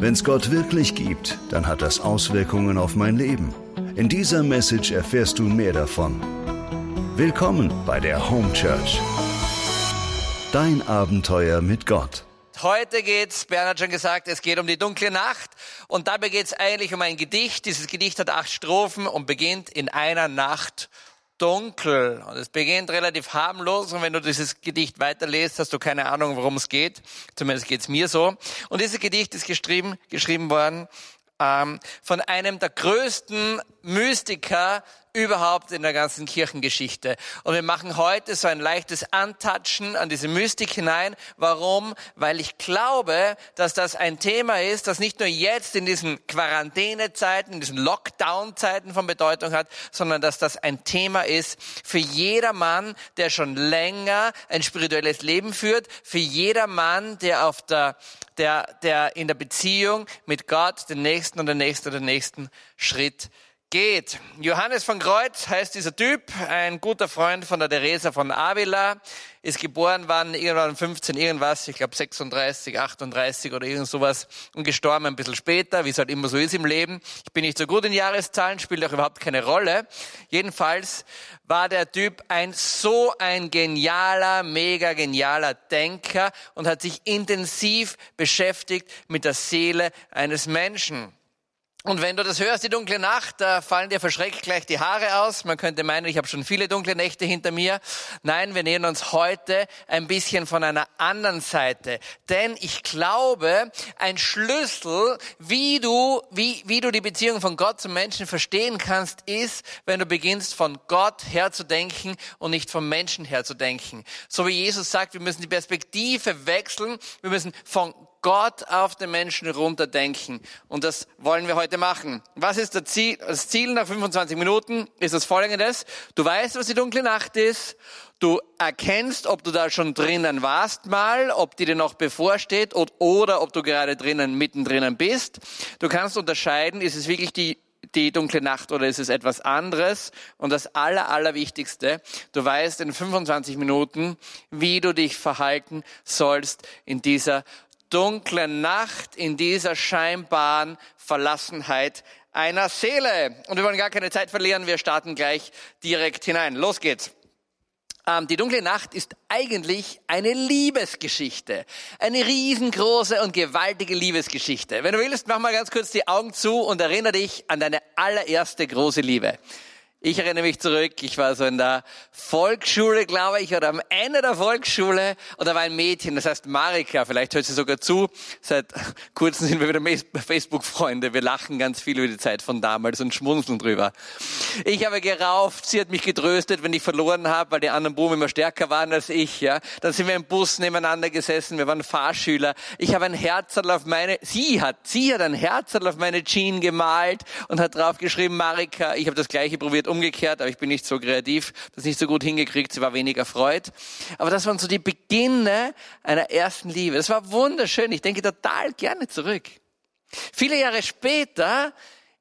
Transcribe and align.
Wenn 0.00 0.14
es 0.14 0.24
Gott 0.24 0.50
wirklich 0.50 0.94
gibt, 0.94 1.36
dann 1.50 1.66
hat 1.66 1.82
das 1.82 2.00
Auswirkungen 2.00 2.78
auf 2.78 2.96
mein 2.96 3.18
Leben. 3.18 3.54
In 3.96 4.08
dieser 4.08 4.42
Message 4.42 4.92
erfährst 4.92 5.38
du 5.38 5.42
mehr 5.42 5.74
davon. 5.74 6.18
Willkommen 7.16 7.70
bei 7.84 8.00
der 8.00 8.30
Home 8.30 8.50
Church. 8.54 8.98
Dein 10.52 10.80
Abenteuer 10.88 11.60
mit 11.60 11.84
Gott. 11.84 12.24
Heute 12.62 13.02
geht's, 13.02 13.44
Bernhard 13.44 13.78
schon 13.78 13.90
gesagt, 13.90 14.26
es 14.28 14.40
geht 14.40 14.58
um 14.58 14.66
die 14.66 14.78
dunkle 14.78 15.10
Nacht 15.10 15.50
und 15.86 16.08
dabei 16.08 16.30
geht's 16.30 16.54
eigentlich 16.54 16.94
um 16.94 17.02
ein 17.02 17.18
Gedicht. 17.18 17.66
Dieses 17.66 17.86
Gedicht 17.86 18.18
hat 18.18 18.30
acht 18.30 18.50
Strophen 18.50 19.06
und 19.06 19.26
beginnt 19.26 19.68
in 19.68 19.90
einer 19.90 20.28
Nacht 20.28 20.88
dunkel. 21.40 22.22
Und 22.28 22.36
es 22.36 22.48
beginnt 22.48 22.90
relativ 22.90 23.32
harmlos 23.32 23.92
und 23.92 24.02
wenn 24.02 24.12
du 24.12 24.20
dieses 24.20 24.60
Gedicht 24.60 25.00
weiterlest, 25.00 25.58
hast 25.58 25.72
du 25.72 25.78
keine 25.78 26.06
Ahnung, 26.06 26.36
worum 26.36 26.56
es 26.56 26.68
geht. 26.68 27.02
Zumindest 27.34 27.66
geht's 27.66 27.88
mir 27.88 28.08
so. 28.08 28.36
Und 28.68 28.80
dieses 28.80 29.00
Gedicht 29.00 29.34
ist 29.34 29.46
geschrieben, 29.46 29.96
geschrieben 30.10 30.50
worden 30.50 30.86
ähm, 31.40 31.80
von 32.02 32.20
einem 32.20 32.58
der 32.58 32.68
größten 32.68 33.60
Mystiker 33.82 34.84
überhaupt 35.12 35.72
in 35.72 35.82
der 35.82 35.92
ganzen 35.92 36.26
Kirchengeschichte. 36.26 37.16
Und 37.42 37.54
wir 37.54 37.62
machen 37.62 37.96
heute 37.96 38.36
so 38.36 38.48
ein 38.48 38.60
leichtes 38.60 39.12
Antatschen 39.12 39.96
an 39.96 40.08
diese 40.08 40.28
Mystik 40.28 40.70
hinein. 40.72 41.16
Warum? 41.36 41.94
Weil 42.14 42.40
ich 42.40 42.58
glaube, 42.58 43.36
dass 43.56 43.74
das 43.74 43.96
ein 43.96 44.18
Thema 44.18 44.60
ist, 44.60 44.86
das 44.86 45.00
nicht 45.00 45.18
nur 45.18 45.28
jetzt 45.28 45.74
in 45.74 45.86
diesen 45.86 46.24
Quarantänezeiten, 46.26 47.54
in 47.54 47.60
diesen 47.60 47.78
Lockdown-Zeiten 47.78 48.94
von 48.94 49.06
Bedeutung 49.06 49.52
hat, 49.52 49.68
sondern 49.90 50.20
dass 50.20 50.38
das 50.38 50.56
ein 50.56 50.84
Thema 50.84 51.22
ist 51.22 51.58
für 51.84 51.98
jeder 51.98 52.52
Mann, 52.52 52.94
der 53.16 53.30
schon 53.30 53.56
länger 53.56 54.32
ein 54.48 54.62
spirituelles 54.62 55.22
Leben 55.22 55.52
führt, 55.52 55.88
für 56.04 56.18
jeder 56.18 56.66
Mann, 56.66 57.18
der 57.18 57.46
auf 57.46 57.62
der, 57.62 57.96
der, 58.38 58.76
der 58.82 59.16
in 59.16 59.26
der 59.26 59.34
Beziehung 59.34 60.06
mit 60.26 60.46
Gott 60.46 60.88
den 60.88 61.02
nächsten 61.02 61.40
und 61.40 61.46
den 61.46 61.58
nächsten 61.58 61.88
und 61.88 61.94
den 61.94 62.04
nächsten 62.04 62.48
Schritt 62.76 63.30
geht. 63.70 64.18
Johannes 64.40 64.82
von 64.82 64.98
Kreuz 64.98 65.46
heißt 65.46 65.76
dieser 65.76 65.94
Typ, 65.94 66.22
ein 66.48 66.80
guter 66.80 67.06
Freund 67.06 67.44
von 67.44 67.60
der 67.60 67.68
Theresa 67.68 68.10
von 68.10 68.32
Avila, 68.32 69.00
ist 69.42 69.60
geboren 69.60 70.08
worden 70.08 70.34
irgendwann 70.34 70.74
15 70.74 71.16
irgendwas, 71.16 71.68
ich 71.68 71.76
glaube 71.76 71.94
36, 71.94 72.80
38 72.80 73.52
oder 73.52 73.68
irgend 73.68 73.86
sowas 73.86 74.26
und 74.56 74.64
gestorben 74.64 75.06
ein 75.06 75.14
bisschen 75.14 75.36
später, 75.36 75.84
wie 75.84 75.90
es 75.90 75.98
halt 75.98 76.10
immer 76.10 76.28
so 76.28 76.36
ist 76.36 76.52
im 76.52 76.64
Leben. 76.64 77.00
Ich 77.24 77.32
bin 77.32 77.44
nicht 77.44 77.58
so 77.58 77.68
gut 77.68 77.84
in 77.84 77.92
Jahreszahlen, 77.92 78.58
spielt 78.58 78.84
auch 78.84 78.92
überhaupt 78.92 79.20
keine 79.20 79.44
Rolle. 79.44 79.86
Jedenfalls 80.30 81.04
war 81.44 81.68
der 81.68 81.92
Typ 81.92 82.24
ein 82.26 82.52
so 82.52 83.14
ein 83.20 83.52
genialer, 83.52 84.42
mega 84.42 84.94
genialer 84.94 85.54
Denker 85.54 86.32
und 86.54 86.66
hat 86.66 86.82
sich 86.82 87.02
intensiv 87.04 87.96
beschäftigt 88.16 88.90
mit 89.06 89.24
der 89.24 89.34
Seele 89.34 89.92
eines 90.10 90.48
Menschen. 90.48 91.12
Und 91.82 92.02
wenn 92.02 92.14
du 92.14 92.22
das 92.22 92.40
hörst, 92.40 92.62
die 92.62 92.68
dunkle 92.68 92.98
Nacht, 92.98 93.40
da 93.40 93.62
fallen 93.62 93.88
dir 93.88 94.00
verschreckt 94.00 94.42
gleich 94.42 94.66
die 94.66 94.78
Haare 94.78 95.22
aus. 95.22 95.46
Man 95.46 95.56
könnte 95.56 95.82
meinen, 95.82 96.04
ich 96.04 96.18
habe 96.18 96.28
schon 96.28 96.44
viele 96.44 96.68
dunkle 96.68 96.94
Nächte 96.94 97.24
hinter 97.24 97.52
mir. 97.52 97.80
Nein, 98.22 98.54
wir 98.54 98.62
nähern 98.62 98.84
uns 98.84 99.12
heute 99.12 99.66
ein 99.86 100.06
bisschen 100.06 100.46
von 100.46 100.62
einer 100.62 100.86
anderen 100.98 101.40
Seite. 101.40 101.98
Denn 102.28 102.54
ich 102.60 102.82
glaube, 102.82 103.72
ein 103.96 104.18
Schlüssel, 104.18 105.16
wie 105.38 105.80
du, 105.80 106.20
wie, 106.30 106.62
wie 106.66 106.82
du 106.82 106.90
die 106.90 107.00
Beziehung 107.00 107.40
von 107.40 107.56
Gott 107.56 107.80
zum 107.80 107.94
Menschen 107.94 108.26
verstehen 108.26 108.76
kannst, 108.76 109.22
ist, 109.24 109.64
wenn 109.86 110.00
du 110.00 110.04
beginnst, 110.04 110.54
von 110.54 110.78
Gott 110.86 111.22
her 111.30 111.50
zu 111.50 111.64
denken 111.64 112.14
und 112.38 112.50
nicht 112.50 112.70
vom 112.70 112.90
Menschen 112.90 113.24
her 113.24 113.42
zu 113.42 113.54
denken. 113.54 114.04
So 114.28 114.46
wie 114.46 114.50
Jesus 114.50 114.90
sagt, 114.90 115.14
wir 115.14 115.20
müssen 115.22 115.40
die 115.40 115.48
Perspektive 115.48 116.44
wechseln. 116.44 116.98
Wir 117.22 117.30
müssen 117.30 117.54
von 117.64 117.94
Gott 118.22 118.64
auf 118.68 118.94
den 118.96 119.10
Menschen 119.10 119.48
runterdenken. 119.48 120.40
Und 120.68 120.84
das 120.84 121.06
wollen 121.18 121.46
wir 121.46 121.56
heute 121.56 121.78
machen. 121.78 122.22
Was 122.34 122.58
ist 122.58 122.74
das 122.74 122.84
Ziel? 122.84 123.16
Das 123.16 123.48
Ziel 123.48 123.72
nach 123.72 123.86
25 123.86 124.36
Minuten 124.36 124.88
ist 124.98 125.14
das 125.14 125.24
folgendes. 125.24 125.86
Du 126.14 126.24
weißt, 126.24 126.56
was 126.56 126.66
die 126.66 126.74
dunkle 126.74 127.02
Nacht 127.02 127.36
ist. 127.36 127.76
Du 128.18 128.38
erkennst, 128.58 129.26
ob 129.26 129.42
du 129.42 129.50
da 129.50 129.70
schon 129.70 129.94
drinnen 129.94 130.42
warst 130.42 130.86
mal, 130.86 131.30
ob 131.30 131.56
die 131.56 131.64
dir 131.64 131.74
noch 131.74 131.94
bevorsteht 131.94 132.74
oder 132.74 133.40
ob 133.40 133.52
du 133.54 133.62
gerade 133.62 133.96
drinnen, 133.96 134.34
mittendrin 134.34 134.96
bist. 134.98 135.38
Du 135.78 135.88
kannst 135.88 136.18
unterscheiden, 136.18 136.82
ist 136.82 136.96
es 136.96 137.08
wirklich 137.08 137.32
die 137.32 137.58
die 137.94 138.12
dunkle 138.12 138.40
Nacht 138.40 138.72
oder 138.72 138.86
ist 138.86 138.98
es 138.98 139.08
etwas 139.08 139.40
anderes? 139.40 140.12
Und 140.36 140.50
das 140.50 140.74
Aller, 140.74 141.08
Allerwichtigste, 141.08 142.00
du 142.32 142.44
weißt 142.44 142.80
in 142.82 142.92
25 142.92 143.56
Minuten, 143.56 144.16
wie 144.50 144.80
du 144.80 144.92
dich 144.92 145.16
verhalten 145.16 145.82
sollst 146.04 146.68
in 146.84 147.02
dieser 147.02 147.44
dunklen 147.90 148.60
Nacht, 148.60 149.16
in 149.16 149.36
dieser 149.36 149.76
scheinbaren 149.76 150.78
Verlassenheit 150.96 152.04
einer 152.32 152.68
Seele. 152.68 153.36
Und 153.48 153.56
wir 153.56 153.64
wollen 153.64 153.76
gar 153.76 153.90
keine 153.90 154.10
Zeit 154.10 154.30
verlieren, 154.30 154.66
wir 154.66 154.78
starten 154.78 155.14
gleich 155.14 155.52
direkt 155.82 156.24
hinein. 156.24 156.54
Los 156.54 156.80
geht's. 156.80 157.10
Ähm, 158.06 158.26
die 158.26 158.36
dunkle 158.36 158.62
Nacht 158.62 158.94
ist 158.94 159.14
eigentlich 159.28 160.00
eine 160.06 160.32
Liebesgeschichte. 160.32 161.66
Eine 161.98 162.24
riesengroße 162.24 163.22
und 163.22 163.32
gewaltige 163.32 163.94
Liebesgeschichte. 163.94 164.82
Wenn 164.82 164.92
du 164.92 164.98
willst, 164.98 165.28
mach 165.28 165.38
mal 165.38 165.52
ganz 165.52 165.70
kurz 165.70 165.90
die 165.90 166.06
Augen 166.08 166.32
zu 166.32 166.60
und 166.60 166.80
erinnere 166.80 167.12
dich 167.12 167.44
an 167.48 167.60
deine 167.60 167.80
allererste 167.96 168.66
große 168.66 169.00
Liebe. 169.00 169.38
Ich 170.02 170.18
erinnere 170.18 170.44
mich 170.44 170.58
zurück, 170.58 171.02
ich 171.02 171.18
war 171.18 171.34
so 171.34 171.44
in 171.44 171.58
der 171.58 171.84
Volksschule, 172.10 173.04
glaube 173.04 173.42
ich, 173.42 173.54
oder 173.54 173.68
am 173.68 173.82
Ende 173.90 174.22
der 174.22 174.34
Volksschule, 174.34 175.14
und 175.36 175.46
da 175.46 175.54
war 175.54 175.60
ein 175.60 175.76
Mädchen, 175.76 176.14
das 176.14 176.24
heißt 176.24 176.46
Marika, 176.46 177.04
vielleicht 177.04 177.34
hört 177.34 177.44
sie 177.44 177.52
sogar 177.52 177.78
zu. 177.82 178.08
Seit 178.40 178.72
kurzem 179.14 179.48
sind 179.48 179.60
wir 179.60 179.68
wieder 179.68 179.82
Facebook-Freunde. 180.26 181.12
Wir 181.12 181.20
lachen 181.20 181.58
ganz 181.58 181.82
viel 181.82 181.98
über 181.98 182.08
die 182.08 182.16
Zeit 182.16 182.40
von 182.40 182.62
damals 182.62 183.02
und 183.02 183.12
schmunzeln 183.12 183.58
drüber. 183.58 183.92
Ich 184.64 184.86
habe 184.86 185.02
gerauft, 185.02 185.66
sie 185.66 185.78
hat 185.78 185.90
mich 185.90 186.00
getröstet, 186.00 186.62
wenn 186.62 186.72
ich 186.72 186.82
verloren 186.82 187.28
habe, 187.28 187.50
weil 187.50 187.60
die 187.60 187.68
anderen 187.68 187.94
Buben 187.94 188.14
immer 188.14 188.30
stärker 188.30 188.70
waren 188.70 188.94
als 188.94 189.10
ich, 189.10 189.42
ja. 189.42 189.60
Dann 189.82 189.92
sind 189.92 190.06
wir 190.06 190.14
im 190.14 190.24
Bus 190.24 190.60
nebeneinander 190.60 191.10
gesessen, 191.10 191.58
wir 191.58 191.66
waren 191.66 191.82
Fahrschüler. 191.82 192.54
Ich 192.78 192.94
habe 192.94 193.04
ein 193.04 193.12
Herzerl 193.12 193.70
auf 193.70 193.84
meine, 193.84 194.18
sie 194.22 194.62
hat, 194.62 194.76
sie 194.84 195.12
hat 195.12 195.20
ein 195.20 195.34
Herzerl 195.34 195.86
auf 195.86 195.96
meine 195.96 196.24
Jeans 196.24 196.62
gemalt 196.62 197.20
und 197.48 197.60
hat 197.60 197.74
drauf 197.74 197.98
geschrieben, 197.98 198.38
Marika, 198.38 198.94
ich 198.94 199.04
habe 199.04 199.14
das 199.14 199.28
gleiche 199.28 199.58
probiert 199.58 199.89
umgekehrt, 199.90 200.40
aber 200.40 200.48
ich 200.48 200.56
bin 200.56 200.68
nicht 200.68 200.86
so 200.86 200.98
kreativ, 200.98 201.52
das 201.74 201.84
nicht 201.84 201.98
so 201.98 202.06
gut 202.06 202.22
hingekriegt, 202.22 202.72
sie 202.72 202.80
war 202.80 202.94
weniger 202.94 203.24
freut. 203.24 203.72
Aber 204.16 204.30
das 204.30 204.46
waren 204.46 204.58
so 204.58 204.66
die 204.66 204.78
Beginne 204.78 205.74
einer 206.02 206.30
ersten 206.30 206.70
Liebe. 206.70 206.96
Das 206.96 207.10
war 207.10 207.30
wunderschön, 207.30 207.92
ich 207.92 208.00
denke 208.00 208.22
total 208.22 208.72
gerne 208.72 209.08
zurück. 209.08 209.48
Viele 210.32 210.58
Jahre 210.58 210.82
später 210.82 211.72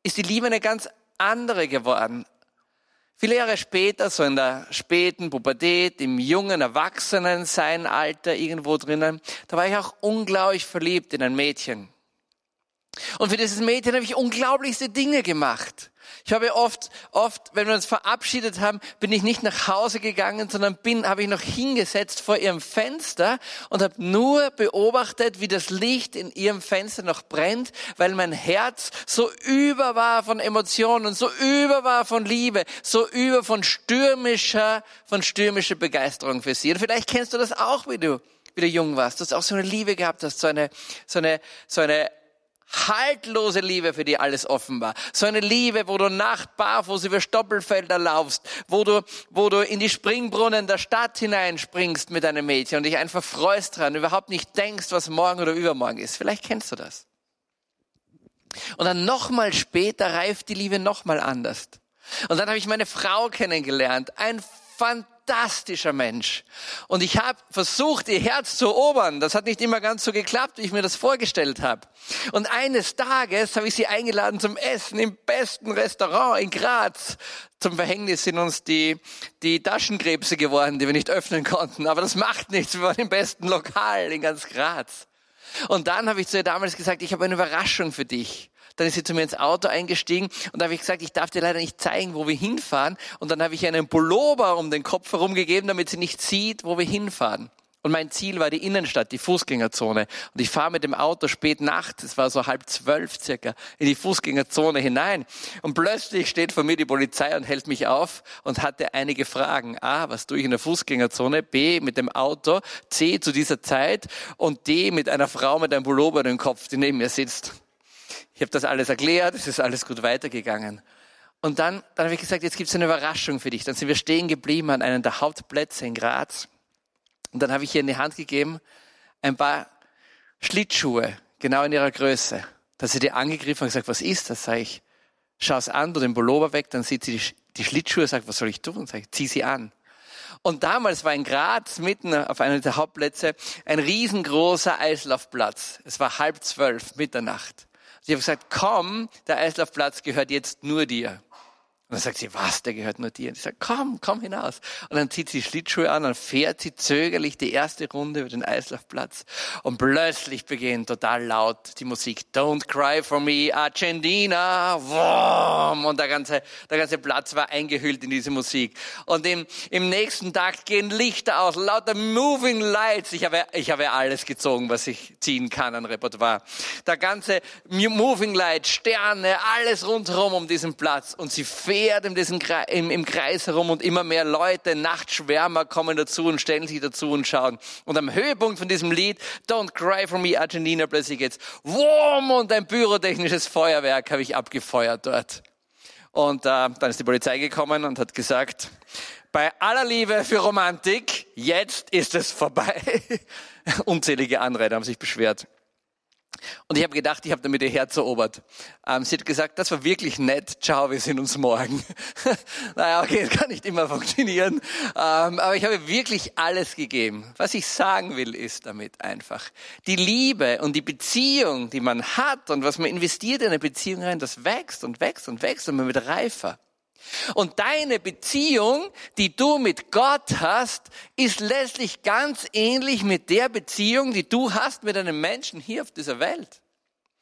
ist 0.03 0.18
die 0.18 0.24
Liebe 0.24 0.47
eine 0.47 0.59
ganz 0.59 0.90
andere 1.18 1.68
geworden. 1.68 2.25
Viele 3.16 3.35
Jahre 3.35 3.57
später, 3.57 4.09
so 4.09 4.24
in 4.24 4.38
der 4.38 4.66
späten 4.72 5.30
Pubertät, 5.30 6.00
im 6.00 6.19
jungen 6.19 6.62
Erwachsenen 6.62 7.46
sein 7.46 7.86
Alter 7.86 8.34
irgendwo 8.34 8.78
drinnen, 8.78 9.19
da 9.50 9.57
war 9.57 9.68
ich 9.68 9.75
auch 9.75 9.94
unglaublich 10.00 10.66
verliebt 10.66 11.13
in 11.13 11.22
ein 11.22 11.36
Mädchen. 11.36 11.90
Und 13.17 13.29
für 13.29 13.37
dieses 13.37 13.59
Mädchen 13.59 13.93
habe 13.93 14.03
ich 14.03 14.15
unglaublichste 14.15 14.89
Dinge 14.89 15.23
gemacht. 15.23 15.91
Ich 16.25 16.33
habe 16.33 16.55
oft, 16.55 16.89
oft, 17.11 17.51
wenn 17.53 17.67
wir 17.67 17.73
uns 17.73 17.85
verabschiedet 17.85 18.59
haben, 18.59 18.79
bin 18.99 19.11
ich 19.11 19.23
nicht 19.23 19.43
nach 19.43 19.67
Hause 19.67 19.99
gegangen, 19.99 20.49
sondern 20.49 20.75
bin, 20.75 21.07
habe 21.07 21.23
ich 21.23 21.27
noch 21.27 21.41
hingesetzt 21.41 22.21
vor 22.21 22.38
ihrem 22.38 22.61
Fenster 22.61 23.39
und 23.69 23.81
habe 23.81 23.95
nur 23.97 24.51
beobachtet, 24.51 25.39
wie 25.39 25.47
das 25.47 25.69
Licht 25.69 26.15
in 26.15 26.31
ihrem 26.31 26.61
Fenster 26.61 27.03
noch 27.03 27.23
brennt, 27.23 27.71
weil 27.97 28.13
mein 28.13 28.31
Herz 28.31 28.91
so 29.05 29.31
über 29.45 29.95
war 29.95 30.23
von 30.23 30.39
Emotionen, 30.39 31.13
so 31.13 31.29
über 31.39 31.83
war 31.83 32.05
von 32.05 32.25
Liebe, 32.25 32.63
so 32.83 33.07
über 33.09 33.43
von 33.43 33.63
stürmischer, 33.63 34.83
von 35.05 35.23
stürmischer 35.23 35.75
Begeisterung 35.75 36.41
für 36.41 36.55
sie. 36.55 36.71
Und 36.71 36.79
vielleicht 36.79 37.09
kennst 37.09 37.33
du 37.33 37.38
das 37.38 37.53
auch, 37.53 37.88
wie 37.88 37.97
du, 37.97 38.21
wie 38.55 38.61
du 38.61 38.67
jung 38.67 38.95
warst, 38.95 39.21
dass 39.21 39.29
du 39.29 39.35
auch 39.35 39.43
so 39.43 39.55
eine 39.55 39.63
Liebe 39.63 39.95
gehabt 39.95 40.23
hast, 40.23 40.39
so 40.39 40.47
eine, 40.47 40.69
so 41.07 41.19
eine, 41.19 41.39
so 41.67 41.81
eine 41.81 42.12
haltlose 42.71 43.60
Liebe, 43.60 43.94
für 43.94 44.06
die 44.06 44.19
alles 44.19 44.50
offen 44.50 44.81
war. 44.81 44.94
So 45.13 45.25
eine 45.25 45.39
Liebe, 45.39 45.88
wo 45.88 45.98
du 45.98 46.10
Nacht 46.10 46.56
barfuß 46.57 47.06
über 47.06 47.21
Stoppelfelder 47.21 47.98
laufst, 47.98 48.48
wo 48.68 48.83
du, 48.83 49.01
wo 49.30 49.50
du 49.50 49.62
in 49.62 49.80
die 49.80 49.89
Springbrunnen 49.89 50.68
der 50.68 50.77
Stadt 50.77 51.18
hineinspringst 51.18 52.12
mit 52.12 52.25
einem 52.25 52.45
Mädchen 52.45 52.77
und 52.77 52.83
dich 52.83 52.98
einfach 52.98 53.24
freust 53.24 53.77
dran, 53.77 53.95
überhaupt 53.95 54.30
nicht 54.30 54.57
denkst, 54.57 54.92
was 54.92 55.10
morgen 55.10 55.42
oder 55.42 55.54
übermorgen 55.54 56.00
ist. 56.00 56.18
Vielleicht 56.18 56.44
kennst 56.44 56.71
du 56.71 56.75
das. 56.75 57.07
Und 58.77 58.86
dann 58.86 59.06
nochmal 59.06 59.54
später 59.54 60.13
reift 60.13 60.50
die 60.50 60.56
Liebe 60.56 60.80
nochmal 60.80 61.19
anders. 61.19 61.69
Und 62.30 62.38
dann 62.38 62.48
habe 62.48 62.57
ich 62.57 62.68
meine 62.68 62.86
Frau 62.86 63.30
kennengelernt. 63.30 64.18
Ein 64.18 64.42
fantastisches 64.77 65.19
fantastischer 65.29 65.93
Mensch. 65.93 66.43
Und 66.87 67.03
ich 67.03 67.17
habe 67.17 67.37
versucht, 67.51 68.07
ihr 68.07 68.19
Herz 68.19 68.57
zu 68.57 68.65
erobern. 68.65 69.19
Das 69.19 69.35
hat 69.35 69.45
nicht 69.45 69.61
immer 69.61 69.79
ganz 69.79 70.03
so 70.03 70.11
geklappt, 70.11 70.57
wie 70.57 70.63
ich 70.63 70.71
mir 70.71 70.81
das 70.81 70.95
vorgestellt 70.95 71.61
habe. 71.61 71.81
Und 72.31 72.51
eines 72.51 72.95
Tages 72.95 73.55
habe 73.55 73.67
ich 73.67 73.75
sie 73.75 73.87
eingeladen 73.87 74.39
zum 74.39 74.57
Essen 74.57 74.97
im 74.99 75.17
besten 75.25 75.71
Restaurant 75.71 76.41
in 76.41 76.49
Graz. 76.49 77.17
Zum 77.59 77.75
Verhängnis 77.75 78.23
sind 78.23 78.37
uns 78.39 78.63
die, 78.63 78.99
die 79.43 79.61
Taschenkrebse 79.61 80.35
geworden, 80.35 80.79
die 80.79 80.87
wir 80.87 80.93
nicht 80.93 81.09
öffnen 81.09 81.43
konnten. 81.43 81.87
Aber 81.87 82.01
das 82.01 82.15
macht 82.15 82.51
nichts. 82.51 82.73
Wir 82.73 82.81
waren 82.81 82.99
im 82.99 83.09
besten 83.09 83.47
Lokal 83.47 84.11
in 84.11 84.21
ganz 84.21 84.47
Graz. 84.47 85.07
Und 85.67 85.87
dann 85.87 86.09
habe 86.09 86.21
ich 86.21 86.27
zu 86.27 86.37
ihr 86.37 86.43
damals 86.43 86.75
gesagt, 86.75 87.01
ich 87.01 87.13
habe 87.13 87.25
eine 87.25 87.35
Überraschung 87.35 87.91
für 87.91 88.05
dich. 88.05 88.49
Dann 88.79 88.87
ist 88.87 88.93
sie 88.93 89.03
zu 89.03 89.13
mir 89.13 89.23
ins 89.23 89.37
Auto 89.37 89.67
eingestiegen 89.67 90.29
und 90.53 90.61
da 90.61 90.65
habe 90.65 90.73
ich 90.73 90.79
gesagt, 90.79 91.01
ich 91.01 91.11
darf 91.11 91.29
dir 91.29 91.41
leider 91.41 91.59
nicht 91.59 91.81
zeigen, 91.81 92.13
wo 92.13 92.27
wir 92.27 92.35
hinfahren. 92.35 92.97
Und 93.19 93.29
dann 93.29 93.43
habe 93.43 93.53
ich 93.53 93.63
ihr 93.63 93.67
einen 93.67 93.89
Pullover 93.89 94.57
um 94.57 94.71
den 94.71 94.83
Kopf 94.83 95.11
herumgegeben, 95.11 95.67
damit 95.67 95.89
sie 95.89 95.97
nicht 95.97 96.21
sieht, 96.21 96.63
wo 96.63 96.77
wir 96.77 96.85
hinfahren. 96.85 97.51
Und 97.81 97.91
mein 97.91 98.11
Ziel 98.11 98.39
war 98.39 98.49
die 98.49 98.65
Innenstadt, 98.65 99.11
die 99.13 99.17
Fußgängerzone. 99.17 100.07
Und 100.33 100.41
ich 100.41 100.49
fahre 100.49 100.71
mit 100.71 100.83
dem 100.83 100.93
Auto 100.93 101.27
spät 101.27 101.61
nachts, 101.61 102.03
es 102.03 102.17
war 102.17 102.29
so 102.29 102.45
halb 102.45 102.67
zwölf 102.69 103.17
circa, 103.17 103.53
in 103.77 103.87
die 103.87 103.95
Fußgängerzone 103.95 104.79
hinein. 104.79 105.25
Und 105.61 105.73
plötzlich 105.73 106.29
steht 106.29 106.51
vor 106.51 106.63
mir 106.63 106.75
die 106.75 106.85
Polizei 106.85 107.35
und 107.35 107.43
hält 107.43 107.67
mich 107.67 107.87
auf 107.87 108.23
und 108.43 108.61
hatte 108.61 108.93
einige 108.93 109.23
Fragen. 109.25 109.77
A, 109.79 110.09
was 110.09 110.27
tue 110.27 110.39
ich 110.39 110.45
in 110.45 110.51
der 110.51 110.59
Fußgängerzone? 110.59 111.43
B, 111.43 111.79
mit 111.79 111.97
dem 111.97 112.09
Auto. 112.09 112.59
C, 112.89 113.19
zu 113.19 113.31
dieser 113.31 113.61
Zeit. 113.61 114.07
Und 114.35 114.67
D, 114.67 114.91
mit 114.91 115.07
einer 115.07 115.29
Frau 115.29 115.59
mit 115.59 115.73
einem 115.73 115.83
Pullover 115.83 116.25
im 116.25 116.37
Kopf, 116.37 116.67
die 116.67 116.77
neben 116.77 116.97
mir 116.97 117.09
sitzt. 117.09 117.53
Ich 118.39 118.41
habe 118.41 118.51
das 118.51 118.63
alles 118.63 118.88
erklärt, 118.88 119.36
es 119.36 119.47
ist 119.47 119.59
alles 119.59 119.86
gut 119.86 120.01
weitergegangen. 120.01 120.81
Und 121.41 121.59
dann, 121.59 121.83
dann 121.95 122.06
habe 122.06 122.13
ich 122.13 122.21
gesagt, 122.21 122.41
jetzt 122.41 122.56
gibt 122.56 122.69
es 122.69 122.75
eine 122.75 122.86
Überraschung 122.86 123.41
für 123.41 123.50
dich. 123.50 123.65
Dann 123.65 123.75
sind 123.75 123.89
wir 123.89 123.97
stehen 123.97 124.30
geblieben 124.30 124.69
an 124.69 124.81
einem 124.81 125.01
der 125.01 125.19
Hauptplätze 125.19 125.86
in 125.86 125.94
Graz. 125.94 126.47
Und 127.33 127.44
dann 127.44 127.51
habe 127.51 127.65
ich 127.65 127.75
ihr 127.75 127.81
in 127.81 127.88
die 127.88 127.97
Hand 127.97 128.15
gegeben 128.15 128.62
ein 129.21 129.36
paar 129.36 129.68
Schlittschuhe, 130.39 131.18
genau 131.39 131.63
in 131.63 131.74
ihrer 131.74 131.91
Größe. 131.91 132.41
Da 132.77 132.88
sie 132.88 133.00
die 133.00 133.12
angegriffen 133.12 133.65
und 133.65 133.68
gesagt, 133.68 133.89
was 133.89 134.00
ist 134.01 134.30
das? 134.30 134.45
Sag 134.45 134.59
ich, 134.59 134.83
schau 135.38 135.57
es 135.57 135.68
an, 135.68 135.94
du 135.94 136.00
den 136.00 136.13
Pullover 136.13 136.53
weg, 136.53 136.69
dann 136.69 136.83
sieht 136.83 137.03
sie 137.03 137.18
die, 137.18 137.36
die 137.57 137.65
Schlittschuhe, 137.65 138.07
sagt, 138.07 138.25
was 138.30 138.38
soll 138.38 138.47
ich 138.47 138.62
tun? 138.62 138.88
Sag 138.88 139.01
ich, 139.01 139.12
zieh 139.12 139.27
sie 139.27 139.44
an. 139.44 139.74
Und 140.44 140.63
damals 140.63 141.03
war 141.03 141.13
in 141.13 141.25
Graz, 141.25 141.80
mitten 141.80 142.13
auf 142.13 142.39
einem 142.39 142.62
der 142.62 142.77
Hauptplätze, 142.77 143.36
ein 143.65 143.80
riesengroßer 143.80 144.80
Eislaufplatz. 144.80 145.81
Es 145.83 146.00
war 146.00 146.19
halb 146.19 146.41
zwölf, 146.41 146.95
Mitternacht. 146.95 147.68
Sie 148.01 148.13
hat 148.13 148.19
gesagt, 148.19 148.46
komm, 148.50 149.10
der 149.28 149.38
Eislaufplatz 149.38 150.04
gehört 150.04 150.31
jetzt 150.31 150.63
nur 150.63 150.86
dir. 150.86 151.22
Und 151.89 151.95
dann 151.95 152.01
sagt 152.01 152.19
sie, 152.19 152.31
was, 152.36 152.62
der 152.62 152.75
gehört 152.75 153.00
nur 153.00 153.09
dir. 153.09 153.30
Und 153.30 153.38
ich 153.38 153.41
sage, 153.41 153.56
komm, 153.57 153.97
komm 154.00 154.21
hinaus. 154.21 154.62
Und 154.89 154.97
dann 154.97 155.09
zieht 155.09 155.27
sie 155.27 155.41
Schlittschuhe 155.41 155.89
an, 155.89 156.03
dann 156.03 156.13
fährt 156.13 156.62
sie 156.62 156.75
zögerlich 156.75 157.36
die 157.36 157.51
erste 157.51 157.89
Runde 157.89 158.19
über 158.19 158.30
den 158.30 158.45
Eislaufplatz. 158.45 159.25
Und 159.63 159.80
plötzlich 159.80 160.45
beginnt 160.45 160.88
total 160.88 161.25
laut 161.25 161.80
die 161.80 161.86
Musik. 161.86 162.25
Don't 162.31 162.68
cry 162.68 163.01
for 163.01 163.19
me, 163.19 163.50
Argentina. 163.51 164.77
Wom! 164.80 165.86
Und 165.86 166.00
der 166.00 166.07
ganze, 166.07 166.44
der 166.69 166.77
ganze 166.77 167.00
Platz 167.00 167.33
war 167.33 167.50
eingehüllt 167.50 168.03
in 168.03 168.12
diese 168.12 168.30
Musik. 168.30 168.77
Und 169.07 169.25
im, 169.25 169.47
im 169.71 169.89
nächsten 169.89 170.31
Tag 170.31 170.65
gehen 170.65 170.91
Lichter 170.91 171.41
aus, 171.41 171.56
lauter 171.56 171.95
Moving 171.95 172.62
Lights. 172.62 173.13
Ich 173.13 173.25
habe, 173.25 173.47
ich 173.51 173.71
habe 173.71 173.89
alles 173.89 174.27
gezogen, 174.27 174.69
was 174.69 174.86
ich 174.86 175.15
ziehen 175.21 175.50
kann 175.50 175.74
an 175.74 175.86
Repertoire. 175.86 176.44
Der 176.86 176.97
ganze 176.97 177.41
Moving 177.68 178.36
Light, 178.36 178.68
Sterne, 178.68 179.38
alles 179.56 179.88
rundherum 179.88 180.33
um 180.33 180.47
diesen 180.47 180.75
Platz. 180.75 181.15
Und 181.15 181.31
sie 181.31 181.44
fährt 181.44 181.78
fährt 181.79 182.03
in 182.03 182.13
diesem, 182.13 182.39
im, 182.67 182.91
im 182.91 183.05
Kreis 183.05 183.47
herum 183.47 183.69
und 183.69 183.81
immer 183.81 184.03
mehr 184.03 184.25
Leute, 184.25 184.75
Nachtschwärmer 184.75 185.63
kommen 185.63 185.95
dazu 185.95 186.25
und 186.25 186.41
stellen 186.41 186.67
sich 186.67 186.81
dazu 186.81 187.11
und 187.11 187.25
schauen. 187.25 187.57
Und 187.85 187.97
am 187.97 188.13
Höhepunkt 188.13 188.59
von 188.59 188.67
diesem 188.67 188.91
Lied, 188.91 189.17
Don't 189.47 189.71
Cry 189.71 190.05
for 190.05 190.19
Me 190.19 190.37
Argentina, 190.37 190.87
plötzlich 190.87 191.19
geht's, 191.19 191.37
Wurm 191.63 192.31
und 192.31 192.51
ein 192.51 192.67
pyrotechnisches 192.67 193.47
Feuerwerk 193.47 194.11
habe 194.11 194.21
ich 194.21 194.35
abgefeuert 194.35 195.05
dort. 195.05 195.41
Und 196.11 196.45
äh, 196.45 196.49
dann 196.49 196.89
ist 196.89 196.99
die 196.99 197.05
Polizei 197.05 197.37
gekommen 197.37 197.85
und 197.85 197.97
hat 197.97 198.13
gesagt, 198.13 198.69
bei 199.31 199.49
aller 199.59 199.85
Liebe 199.85 200.25
für 200.25 200.39
Romantik, 200.39 201.27
jetzt 201.35 201.91
ist 201.91 202.13
es 202.13 202.29
vorbei. 202.29 202.81
Unzählige 203.85 204.41
Anreiter 204.41 204.75
haben 204.75 204.83
sich 204.83 204.99
beschwert. 204.99 205.47
Und 206.68 206.77
ich 206.77 206.83
habe 206.83 206.94
gedacht, 206.94 207.25
ich 207.25 207.31
habe 207.31 207.41
damit 207.41 207.62
ihr 207.62 207.69
Herz 207.69 207.97
erobert. 207.97 208.41
Ähm, 208.88 209.03
sie 209.03 209.18
hat 209.18 209.25
gesagt, 209.25 209.59
das 209.59 209.71
war 209.71 209.83
wirklich 209.83 210.19
nett. 210.19 210.57
Ciao, 210.62 210.91
wir 210.91 211.00
sehen 211.00 211.19
uns 211.19 211.38
morgen. 211.38 211.83
naja, 212.75 213.01
okay, 213.01 213.27
das 213.27 213.38
kann 213.38 213.50
nicht 213.50 213.65
immer 213.65 213.88
funktionieren. 213.88 214.62
Ähm, 214.95 215.39
aber 215.39 215.56
ich 215.56 215.63
habe 215.63 215.88
wirklich 215.88 216.38
alles 216.38 216.75
gegeben. 216.75 217.25
Was 217.38 217.53
ich 217.53 217.68
sagen 217.68 218.15
will, 218.15 218.36
ist 218.36 218.65
damit 218.65 219.01
einfach, 219.01 219.50
die 219.88 219.95
Liebe 219.95 220.59
und 220.62 220.75
die 220.75 220.81
Beziehung, 220.81 221.69
die 221.69 221.81
man 221.81 222.03
hat 222.03 222.50
und 222.50 222.63
was 222.63 222.77
man 222.77 222.89
investiert 222.89 223.41
in 223.41 223.47
eine 223.47 223.59
Beziehung 223.59 224.03
rein, 224.03 224.19
das 224.19 224.44
wächst 224.44 224.83
und 224.83 225.00
wächst 225.00 225.27
und 225.27 225.41
wächst 225.41 225.69
und 225.69 225.75
man 225.75 225.88
wird 225.88 226.06
reifer. 226.06 226.59
Und 227.36 227.60
deine 227.60 228.00
Beziehung, 228.00 228.90
die 229.18 229.36
du 229.36 229.57
mit 229.57 229.92
Gott 229.92 230.40
hast, 230.40 230.84
ist 231.16 231.40
letztlich 231.40 232.04
ganz 232.04 232.48
ähnlich 232.54 233.04
mit 233.04 233.30
der 233.30 233.50
Beziehung, 233.50 234.13
die 234.13 234.28
du 234.28 234.54
hast 234.54 234.84
mit 234.84 234.98
einem 234.98 235.19
Menschen 235.19 235.60
hier 235.60 235.81
auf 235.81 235.92
dieser 235.92 236.19
Welt. 236.19 236.62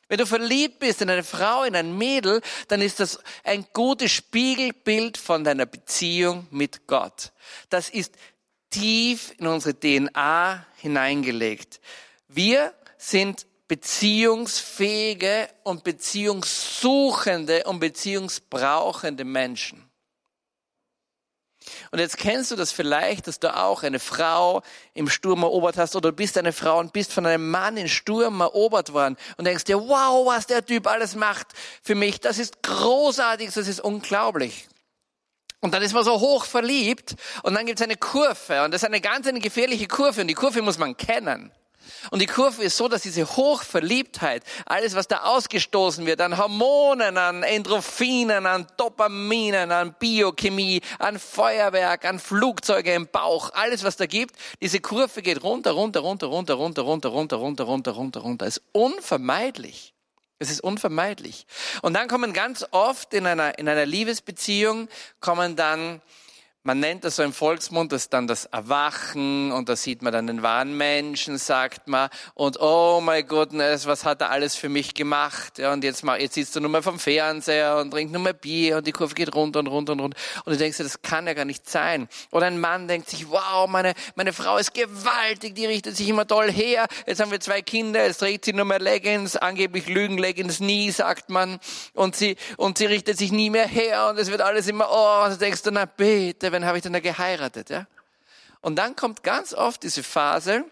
Wenn 0.10 0.20
du 0.20 0.26
verliebt 0.26 0.80
bist 0.80 1.02
in 1.02 1.10
eine 1.10 1.24
Frau, 1.24 1.64
in 1.64 1.76
ein 1.76 1.98
Mädel, 1.98 2.42
dann 2.70 2.82
ist 2.82 3.00
das 3.00 3.20
ein 3.44 3.66
gutes 3.74 4.12
Spiegelbild 4.12 5.18
von 5.18 5.44
deiner 5.44 5.66
Beziehung 5.66 6.48
mit 6.50 6.88
Gott. 6.88 7.34
Das 7.70 7.90
ist 7.90 8.14
tief 8.70 9.34
in 9.38 9.48
unsere 9.48 9.78
DNA 9.78 10.66
hineingelegt. 10.78 11.82
Wir 12.30 12.74
sind 12.98 13.46
beziehungsfähige 13.68 15.50
und 15.64 15.84
beziehungssuchende 15.84 17.64
und 17.66 17.80
beziehungsbrauchende 17.80 19.26
Menschen. 19.26 19.88
Und 21.92 22.00
jetzt 22.00 22.18
kennst 22.18 22.52
du 22.52 22.56
das 22.56 22.72
vielleicht, 22.72 23.28
dass 23.28 23.40
du 23.40 23.56
auch 23.56 23.84
eine 23.84 24.00
Frau 24.00 24.62
im 24.94 25.10
Sturm 25.10 25.44
erobert 25.44 25.78
hast 25.78 25.96
oder 25.96 26.12
du 26.12 26.16
bist 26.16 26.38
eine 26.38 26.54
Frau 26.54 26.80
und 26.80 26.94
bist 26.94 27.12
von 27.14 27.26
einem 27.26 27.50
Mann 27.50 27.78
in 27.78 27.90
Sturm 27.90 28.40
erobert 28.40 28.94
worden 28.94 29.18
und 29.38 29.46
denkst 29.46 29.66
dir, 29.66 29.80
wow, 29.80 30.26
was 30.26 30.48
der 30.48 30.66
Typ 30.66 30.88
alles 30.88 31.16
macht 31.16 31.48
für 31.82 31.96
mich, 31.96 32.20
das 32.20 32.40
ist 32.40 32.64
großartig, 32.64 33.54
das 33.54 33.68
ist 33.68 33.82
unglaublich. 33.82 34.68
Und 35.60 35.74
dann 35.74 35.82
ist 35.82 35.94
man 35.94 36.04
so 36.04 36.20
hoch 36.20 36.46
verliebt 36.46 37.16
und 37.44 37.56
dann 37.56 37.66
gibt 37.66 37.80
es 37.80 37.84
eine 37.84 37.98
Kurve 37.98 38.64
und 38.64 38.72
das 38.72 38.84
ist 38.84 38.88
eine 38.88 39.02
ganz 39.02 39.28
eine 39.28 39.40
gefährliche 39.40 39.88
Kurve 39.88 40.22
und 40.22 40.28
die 40.28 40.36
Kurve 40.36 40.62
muss 40.62 40.78
man 40.78 40.96
kennen. 40.96 41.52
Und 42.12 42.22
die 42.22 42.26
Kurve 42.26 42.64
ist 42.64 42.78
so, 42.78 42.88
dass 42.88 43.02
diese 43.02 43.26
Hochverliebtheit, 43.26 44.44
alles 44.66 44.96
was 44.96 45.08
da 45.08 45.24
ausgestoßen 45.24 46.06
wird, 46.06 46.22
an 46.22 46.38
Hormonen, 46.38 47.18
an 47.18 47.44
Endorphinen, 47.44 48.46
an 48.46 48.68
Dopaminen, 48.78 49.72
an 49.72 49.96
Biochemie, 50.00 50.82
an 51.00 51.20
Feuerwerk, 51.20 52.06
an 52.06 52.20
Flugzeuge 52.20 52.94
im 52.94 53.08
Bauch, 53.08 53.52
alles 53.54 53.84
was 53.84 53.98
da 53.98 54.06
gibt, 54.06 54.36
diese 54.62 54.80
Kurve 54.80 55.22
geht 55.22 55.44
runter, 55.44 55.72
runter, 55.72 56.00
runter, 56.02 56.28
runter, 56.28 56.54
runter, 56.54 56.82
runter, 56.82 57.10
runter, 57.10 57.36
runter, 57.38 57.64
runter, 57.64 57.92
runter, 57.92 58.20
runter. 58.22 58.46
Ist 58.46 58.62
unvermeidlich. 58.72 59.94
Es 60.40 60.52
ist 60.52 60.62
unvermeidlich. 60.62 61.48
Und 61.82 61.94
dann 61.94 62.08
kommen 62.08 62.32
ganz 62.32 62.66
oft 62.72 63.14
in 63.14 63.26
einer, 63.26 63.58
in 63.58 63.68
einer 63.68 63.86
Liebesbeziehung, 63.86 64.88
kommen 65.20 65.56
dann 65.56 66.02
man 66.68 66.82
nennt 66.82 67.06
das 67.06 67.16
so 67.16 67.24
im 67.24 67.32
Volksmund, 67.32 67.94
das 67.94 68.10
dann 68.10 68.28
das 68.28 68.44
Erwachen 68.44 69.54
und 69.54 69.70
da 69.70 69.78
sieht 69.78 70.02
man 70.02 70.12
dann 70.12 70.28
den 70.28 70.44
wahren 70.44 70.76
Menschen, 70.76 71.38
sagt 71.38 71.88
man, 71.88 72.10
und 72.34 72.60
oh 72.60 73.00
my 73.00 73.24
goodness, 73.24 73.86
was 73.86 74.04
hat 74.04 74.20
er 74.20 74.32
alles 74.32 74.58
für 74.58 74.68
mich 74.68 74.94
gemacht? 74.94 75.60
Ja, 75.60 75.72
und 75.72 75.86
jetzt, 75.86 76.04
mal, 76.04 76.20
jetzt 76.20 76.34
sitzt 76.34 76.58
du 76.58 76.60
nur 76.60 76.70
mal 76.70 76.84
vom 76.84 77.00
Fernseher 77.00 77.78
und 77.78 77.92
trinkt 77.92 78.12
nur 78.12 78.22
mal 78.22 78.34
Bier 78.34 78.76
und 78.76 78.86
die 78.86 78.92
Kurve 78.92 79.16
geht 79.16 79.34
runter 79.34 79.62
und 79.62 79.68
runter 79.68 79.94
und 79.94 80.02
runter. 80.02 80.18
Und 80.44 80.52
du 80.52 80.58
denkst 80.58 80.76
dir, 80.76 80.84
das 80.84 81.02
kann 81.02 81.26
ja 81.26 81.34
gar 81.34 81.46
nicht 81.46 81.70
sein. 81.70 82.10
Oder 82.32 82.48
ein 82.48 82.60
Mann 82.60 82.90
denkt 82.90 83.10
sich, 83.10 83.30
wow, 83.30 83.66
meine, 83.70 83.94
meine 84.16 84.34
Frau 84.34 84.58
ist 84.58 84.74
gewaltig, 84.74 85.56
die 85.56 85.68
richtet 85.68 85.96
sich 85.96 86.10
immer 86.10 86.28
toll 86.28 86.52
her. 86.52 86.86
Jetzt 87.06 87.22
haben 87.22 87.32
wir 87.32 87.40
zwei 87.40 87.62
Kinder, 87.62 88.06
jetzt 88.06 88.18
trägt 88.18 88.44
sie 88.44 88.52
nur 88.52 88.66
mehr 88.66 88.80
Leggings, 88.80 89.38
angeblich 89.38 89.88
lügen 89.88 90.18
Leggings 90.18 90.60
nie, 90.60 90.92
sagt 90.92 91.30
man. 91.30 91.60
Und 91.94 92.18
sie, 92.18 92.36
und 92.58 92.78
sie 92.78 92.88
richtet 92.88 93.18
sich 93.18 93.32
nie 93.32 93.50
mehr 93.50 93.68
her 93.68 94.10
und 94.10 94.20
es 94.20 94.30
wird 94.30 94.42
alles 94.42 94.68
immer, 94.68 94.90
oh, 94.92 95.24
und 95.24 95.32
du 95.32 95.38
denkst 95.38 95.62
du, 95.64 95.72
na 95.72 95.86
bitte, 95.86 96.57
wann 96.58 96.66
habe 96.66 96.78
ich 96.78 96.84
denn 96.84 96.94
da 96.94 97.00
geheiratet? 97.00 97.70
Ja? 97.70 97.86
Und 98.62 98.78
dann 98.78 98.96
kommt 98.96 99.22
ganz 99.22 99.54
oft 99.54 99.84
diese 99.84 100.02
Phase, 100.02 100.66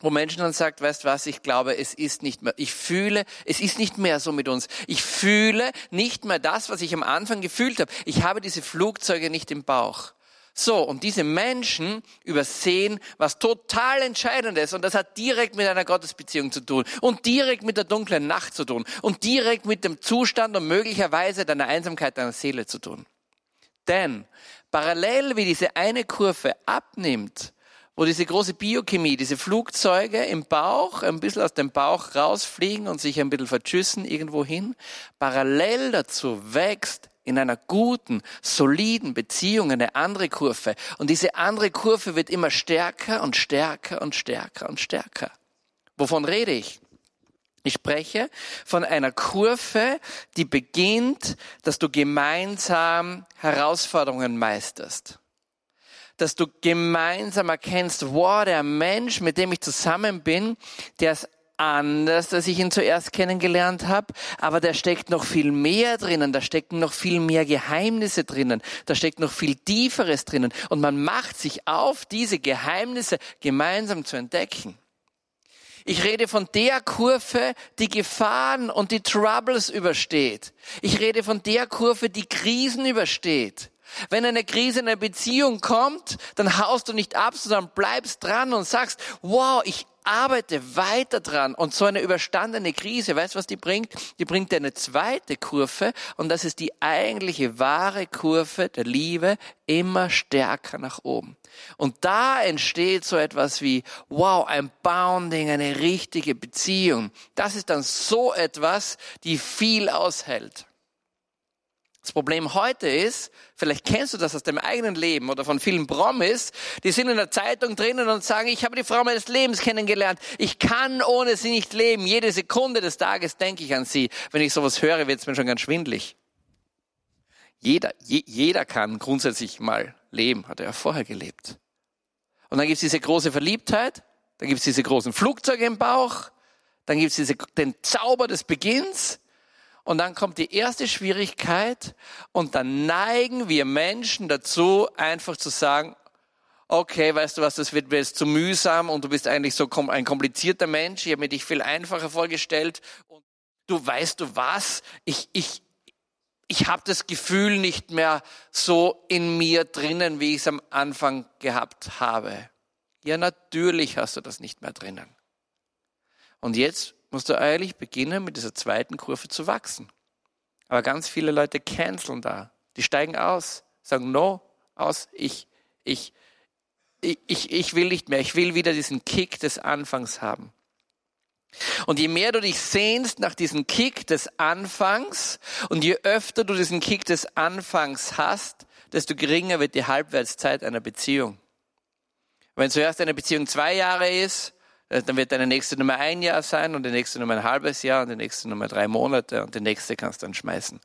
wo 0.00 0.08
Menschen 0.08 0.38
dann 0.38 0.52
sagt, 0.52 0.80
weißt 0.80 1.04
was, 1.04 1.26
ich 1.26 1.42
glaube, 1.42 1.76
es 1.76 1.94
ist 1.94 2.22
nicht 2.22 2.42
mehr, 2.42 2.54
ich 2.56 2.72
fühle, 2.72 3.24
es 3.44 3.60
ist 3.60 3.78
nicht 3.78 3.98
mehr 3.98 4.20
so 4.20 4.30
mit 4.30 4.48
uns. 4.48 4.68
Ich 4.86 5.02
fühle 5.02 5.72
nicht 5.90 6.24
mehr 6.24 6.38
das, 6.38 6.70
was 6.70 6.80
ich 6.80 6.94
am 6.94 7.02
Anfang 7.02 7.40
gefühlt 7.40 7.80
habe. 7.80 7.92
Ich 8.04 8.22
habe 8.22 8.40
diese 8.40 8.62
Flugzeuge 8.62 9.30
nicht 9.30 9.50
im 9.50 9.64
Bauch. 9.64 10.12
So, 10.54 10.78
und 10.82 11.02
diese 11.02 11.24
Menschen 11.24 12.02
übersehen 12.24 13.00
was 13.18 13.38
total 13.38 14.02
Entscheidendes 14.02 14.72
und 14.72 14.82
das 14.82 14.94
hat 14.94 15.16
direkt 15.16 15.56
mit 15.56 15.66
einer 15.66 15.84
Gottesbeziehung 15.84 16.52
zu 16.52 16.60
tun 16.60 16.84
und 17.00 17.24
direkt 17.24 17.62
mit 17.62 17.76
der 17.76 17.84
dunklen 17.84 18.26
Nacht 18.26 18.54
zu 18.54 18.64
tun 18.64 18.84
und 19.02 19.24
direkt 19.24 19.64
mit 19.66 19.84
dem 19.84 20.00
Zustand 20.00 20.56
und 20.56 20.66
möglicherweise 20.66 21.44
deiner 21.44 21.66
Einsamkeit 21.66 22.18
deiner 22.18 22.32
Seele 22.32 22.66
zu 22.66 22.78
tun. 22.78 23.06
Denn 23.90 24.24
parallel 24.70 25.36
wie 25.36 25.44
diese 25.44 25.76
eine 25.76 26.04
Kurve 26.04 26.54
abnimmt, 26.66 27.52
wo 27.96 28.04
diese 28.04 28.24
große 28.24 28.54
Biochemie, 28.54 29.16
diese 29.16 29.36
Flugzeuge 29.36 30.24
im 30.24 30.44
Bauch, 30.44 31.02
ein 31.02 31.20
bisschen 31.20 31.42
aus 31.42 31.54
dem 31.54 31.70
Bauch 31.70 32.14
rausfliegen 32.14 32.88
und 32.88 33.00
sich 33.00 33.20
ein 33.20 33.30
bisschen 33.30 33.46
verschüssen 33.46 34.04
irgendwo 34.04 34.44
hin, 34.44 34.74
parallel 35.18 35.92
dazu 35.92 36.40
wächst 36.54 37.10
in 37.24 37.38
einer 37.38 37.56
guten, 37.56 38.22
soliden 38.42 39.14
Beziehung 39.14 39.70
eine 39.70 39.94
andere 39.94 40.28
Kurve. 40.28 40.74
Und 40.98 41.10
diese 41.10 41.34
andere 41.34 41.70
Kurve 41.70 42.16
wird 42.16 42.30
immer 42.30 42.50
stärker 42.50 43.22
und 43.22 43.36
stärker 43.36 44.00
und 44.02 44.14
stärker 44.14 44.68
und 44.68 44.80
stärker. 44.80 45.30
Wovon 45.96 46.24
rede 46.24 46.52
ich? 46.52 46.79
Ich 47.62 47.74
spreche 47.74 48.30
von 48.64 48.84
einer 48.84 49.12
Kurve, 49.12 50.00
die 50.36 50.46
beginnt, 50.46 51.36
dass 51.62 51.78
du 51.78 51.90
gemeinsam 51.90 53.26
Herausforderungen 53.36 54.38
meisterst. 54.38 55.18
Dass 56.16 56.34
du 56.34 56.46
gemeinsam 56.60 57.48
erkennst, 57.50 58.12
wow, 58.14 58.44
der 58.44 58.62
Mensch, 58.62 59.20
mit 59.20 59.36
dem 59.36 59.52
ich 59.52 59.60
zusammen 59.60 60.22
bin, 60.22 60.56
der 61.00 61.12
ist 61.12 61.28
anders, 61.60 62.32
als 62.32 62.46
ich 62.46 62.58
ihn 62.58 62.70
zuerst 62.70 63.12
kennengelernt 63.12 63.86
habe, 63.86 64.14
aber 64.38 64.60
da 64.60 64.72
steckt 64.72 65.10
noch 65.10 65.24
viel 65.24 65.52
mehr 65.52 65.98
drinnen, 65.98 66.32
da 66.32 66.40
stecken 66.40 66.78
noch 66.78 66.94
viel 66.94 67.20
mehr 67.20 67.44
Geheimnisse 67.44 68.24
drinnen, 68.24 68.62
da 68.86 68.94
steckt 68.94 69.20
noch 69.20 69.30
viel 69.30 69.56
Tieferes 69.56 70.24
drinnen 70.24 70.54
und 70.70 70.80
man 70.80 71.02
macht 71.02 71.38
sich 71.38 71.68
auf, 71.68 72.06
diese 72.06 72.38
Geheimnisse 72.38 73.18
gemeinsam 73.40 74.06
zu 74.06 74.16
entdecken. 74.16 74.78
Ich 75.84 76.04
rede 76.04 76.28
von 76.28 76.48
der 76.54 76.80
Kurve, 76.80 77.54
die 77.78 77.88
Gefahren 77.88 78.70
und 78.70 78.90
die 78.90 79.00
Troubles 79.00 79.70
übersteht. 79.70 80.52
Ich 80.82 81.00
rede 81.00 81.22
von 81.22 81.42
der 81.42 81.66
Kurve, 81.66 82.10
die 82.10 82.26
Krisen 82.26 82.86
übersteht. 82.86 83.70
Wenn 84.08 84.24
eine 84.24 84.44
Krise 84.44 84.80
in 84.80 84.88
einer 84.88 84.96
Beziehung 84.96 85.60
kommt, 85.60 86.16
dann 86.36 86.58
haust 86.58 86.88
du 86.88 86.92
nicht 86.92 87.16
ab, 87.16 87.34
sondern 87.34 87.70
bleibst 87.74 88.22
dran 88.22 88.52
und 88.52 88.64
sagst, 88.64 89.00
wow, 89.22 89.62
ich 89.64 89.86
arbeite 90.10 90.76
weiter 90.76 91.20
dran. 91.20 91.54
Und 91.54 91.72
so 91.72 91.84
eine 91.84 92.00
überstandene 92.00 92.72
Krise, 92.72 93.14
weißt 93.14 93.34
du, 93.34 93.38
was 93.38 93.46
die 93.46 93.56
bringt? 93.56 93.92
Die 94.18 94.24
bringt 94.24 94.50
dir 94.52 94.56
eine 94.56 94.74
zweite 94.74 95.36
Kurve 95.36 95.92
und 96.16 96.28
das 96.28 96.44
ist 96.44 96.58
die 96.58 96.72
eigentliche 96.80 97.58
wahre 97.58 98.06
Kurve 98.06 98.68
der 98.68 98.84
Liebe 98.84 99.36
immer 99.66 100.10
stärker 100.10 100.78
nach 100.78 101.00
oben. 101.04 101.36
Und 101.76 101.96
da 102.00 102.42
entsteht 102.42 103.04
so 103.04 103.16
etwas 103.16 103.62
wie, 103.62 103.84
wow, 104.08 104.46
ein 104.46 104.70
Bounding, 104.82 105.48
eine 105.48 105.78
richtige 105.78 106.34
Beziehung. 106.34 107.10
Das 107.36 107.54
ist 107.54 107.70
dann 107.70 107.82
so 107.82 108.34
etwas, 108.34 108.98
die 109.22 109.38
viel 109.38 109.88
aushält. 109.88 110.66
Das 112.02 112.12
Problem 112.12 112.54
heute 112.54 112.88
ist, 112.88 113.30
vielleicht 113.56 113.84
kennst 113.84 114.14
du 114.14 114.18
das 114.18 114.34
aus 114.34 114.42
dem 114.42 114.56
eigenen 114.56 114.94
Leben 114.94 115.28
oder 115.28 115.44
von 115.44 115.60
vielen 115.60 115.86
Promis, 115.86 116.50
die 116.82 116.92
sind 116.92 117.08
in 117.08 117.16
der 117.16 117.30
Zeitung 117.30 117.76
drinnen 117.76 118.08
und 118.08 118.24
sagen, 118.24 118.48
ich 118.48 118.64
habe 118.64 118.74
die 118.74 118.84
Frau 118.84 119.04
meines 119.04 119.28
Lebens 119.28 119.60
kennengelernt. 119.60 120.18
Ich 120.38 120.58
kann 120.58 121.02
ohne 121.02 121.36
sie 121.36 121.50
nicht 121.50 121.74
leben. 121.74 122.06
Jede 122.06 122.32
Sekunde 122.32 122.80
des 122.80 122.96
Tages 122.96 123.36
denke 123.36 123.64
ich 123.64 123.74
an 123.74 123.84
sie. 123.84 124.08
Wenn 124.30 124.40
ich 124.40 124.54
sowas 124.54 124.80
höre, 124.80 125.06
wird 125.08 125.20
es 125.20 125.26
mir 125.26 125.34
schon 125.34 125.46
ganz 125.46 125.60
schwindlig. 125.60 126.16
Jeder, 127.58 127.92
je, 127.98 128.22
jeder 128.24 128.64
kann 128.64 128.98
grundsätzlich 128.98 129.60
mal 129.60 129.94
leben, 130.10 130.48
hat 130.48 130.60
er 130.60 130.66
ja 130.66 130.72
vorher 130.72 131.04
gelebt. 131.04 131.58
Und 132.48 132.56
dann 132.56 132.66
gibt 132.66 132.76
es 132.76 132.80
diese 132.80 132.98
große 132.98 133.30
Verliebtheit, 133.30 134.02
dann 134.38 134.48
gibt 134.48 134.58
es 134.58 134.64
diese 134.64 134.82
großen 134.82 135.12
Flugzeuge 135.12 135.66
im 135.66 135.76
Bauch, 135.76 136.30
dann 136.86 136.98
gibt 136.98 137.16
es 137.16 137.34
den 137.58 137.74
Zauber 137.82 138.26
des 138.26 138.44
Beginns 138.44 139.20
und 139.84 139.98
dann 139.98 140.14
kommt 140.14 140.38
die 140.38 140.54
erste 140.54 140.86
Schwierigkeit 140.86 141.94
und 142.32 142.54
dann 142.54 142.86
neigen 142.86 143.48
wir 143.48 143.64
Menschen 143.64 144.28
dazu, 144.28 144.88
einfach 144.96 145.36
zu 145.36 145.48
sagen, 145.50 145.96
okay, 146.68 147.14
weißt 147.14 147.38
du 147.38 147.42
was, 147.42 147.56
das 147.56 147.72
wird 147.72 147.90
mir 147.90 147.98
jetzt 147.98 148.16
zu 148.16 148.26
mühsam 148.26 148.90
und 148.90 149.04
du 149.04 149.08
bist 149.08 149.26
eigentlich 149.26 149.54
so 149.54 149.68
ein 149.88 150.04
komplizierter 150.04 150.66
Mensch, 150.66 151.06
ich 151.06 151.12
habe 151.12 151.20
mir 151.20 151.28
dich 151.28 151.44
viel 151.44 151.62
einfacher 151.62 152.10
vorgestellt 152.10 152.80
und 153.08 153.24
du 153.66 153.84
weißt 153.84 154.20
du 154.20 154.36
was, 154.36 154.82
ich, 155.04 155.28
ich, 155.32 155.62
ich 156.46 156.66
habe 156.66 156.82
das 156.84 157.06
Gefühl 157.06 157.58
nicht 157.58 157.90
mehr 157.90 158.22
so 158.52 159.04
in 159.08 159.36
mir 159.36 159.64
drinnen, 159.64 160.20
wie 160.20 160.34
ich 160.34 160.42
es 160.42 160.48
am 160.48 160.62
Anfang 160.70 161.26
gehabt 161.40 162.00
habe. 162.00 162.50
Ja, 163.04 163.16
natürlich 163.16 163.96
hast 163.96 164.16
du 164.16 164.20
das 164.20 164.40
nicht 164.40 164.62
mehr 164.62 164.72
drinnen. 164.72 165.08
Und 166.40 166.56
jetzt 166.56 166.94
musst 167.10 167.28
du 167.28 167.38
eigentlich 167.38 167.76
beginnen, 167.76 168.24
mit 168.24 168.36
dieser 168.36 168.54
zweiten 168.54 168.96
Kurve 168.96 169.28
zu 169.28 169.46
wachsen. 169.46 169.88
Aber 170.68 170.82
ganz 170.82 171.08
viele 171.08 171.32
Leute 171.32 171.58
canceln 171.58 172.22
da. 172.22 172.52
Die 172.76 172.82
steigen 172.82 173.16
aus, 173.16 173.64
sagen 173.82 174.12
no, 174.12 174.40
aus, 174.74 175.08
ich, 175.12 175.48
ich, 175.84 176.12
ich, 177.00 177.50
ich 177.50 177.74
will 177.74 177.88
nicht 177.88 178.08
mehr. 178.08 178.20
Ich 178.20 178.34
will 178.34 178.54
wieder 178.54 178.72
diesen 178.72 179.04
Kick 179.04 179.40
des 179.40 179.58
Anfangs 179.58 180.22
haben. 180.22 180.52
Und 181.86 181.98
je 181.98 182.08
mehr 182.08 182.30
du 182.30 182.40
dich 182.40 182.60
sehnst 182.60 183.18
nach 183.18 183.34
diesem 183.34 183.66
Kick 183.66 184.06
des 184.06 184.38
Anfangs 184.38 185.40
und 185.68 185.82
je 185.82 185.98
öfter 186.04 186.44
du 186.44 186.54
diesen 186.54 186.78
Kick 186.78 187.04
des 187.04 187.36
Anfangs 187.36 188.16
hast, 188.16 188.66
desto 188.92 189.16
geringer 189.16 189.58
wird 189.58 189.74
die 189.74 189.86
Halbwertszeit 189.86 190.62
einer 190.62 190.80
Beziehung. 190.80 191.38
Wenn 192.54 192.70
zuerst 192.70 193.00
eine 193.00 193.14
Beziehung 193.14 193.46
zwei 193.46 193.74
Jahre 193.74 194.08
ist, 194.08 194.54
dann 194.90 195.16
wird 195.16 195.30
deine 195.30 195.46
nächste 195.46 195.76
Nummer 195.76 195.98
ein 195.98 196.20
Jahr 196.20 196.42
sein 196.42 196.74
und 196.74 196.82
die 196.82 196.90
nächste 196.90 197.20
Nummer 197.20 197.34
ein 197.34 197.44
halbes 197.44 197.84
Jahr 197.84 198.02
und 198.02 198.08
die 198.08 198.16
nächste 198.16 198.48
Nummer 198.48 198.66
drei 198.66 198.88
Monate 198.88 199.44
und 199.44 199.54
die 199.54 199.60
nächste 199.60 199.94
kannst 199.94 200.20
du 200.20 200.26
dann 200.26 200.34
schmeißen. 200.34 200.80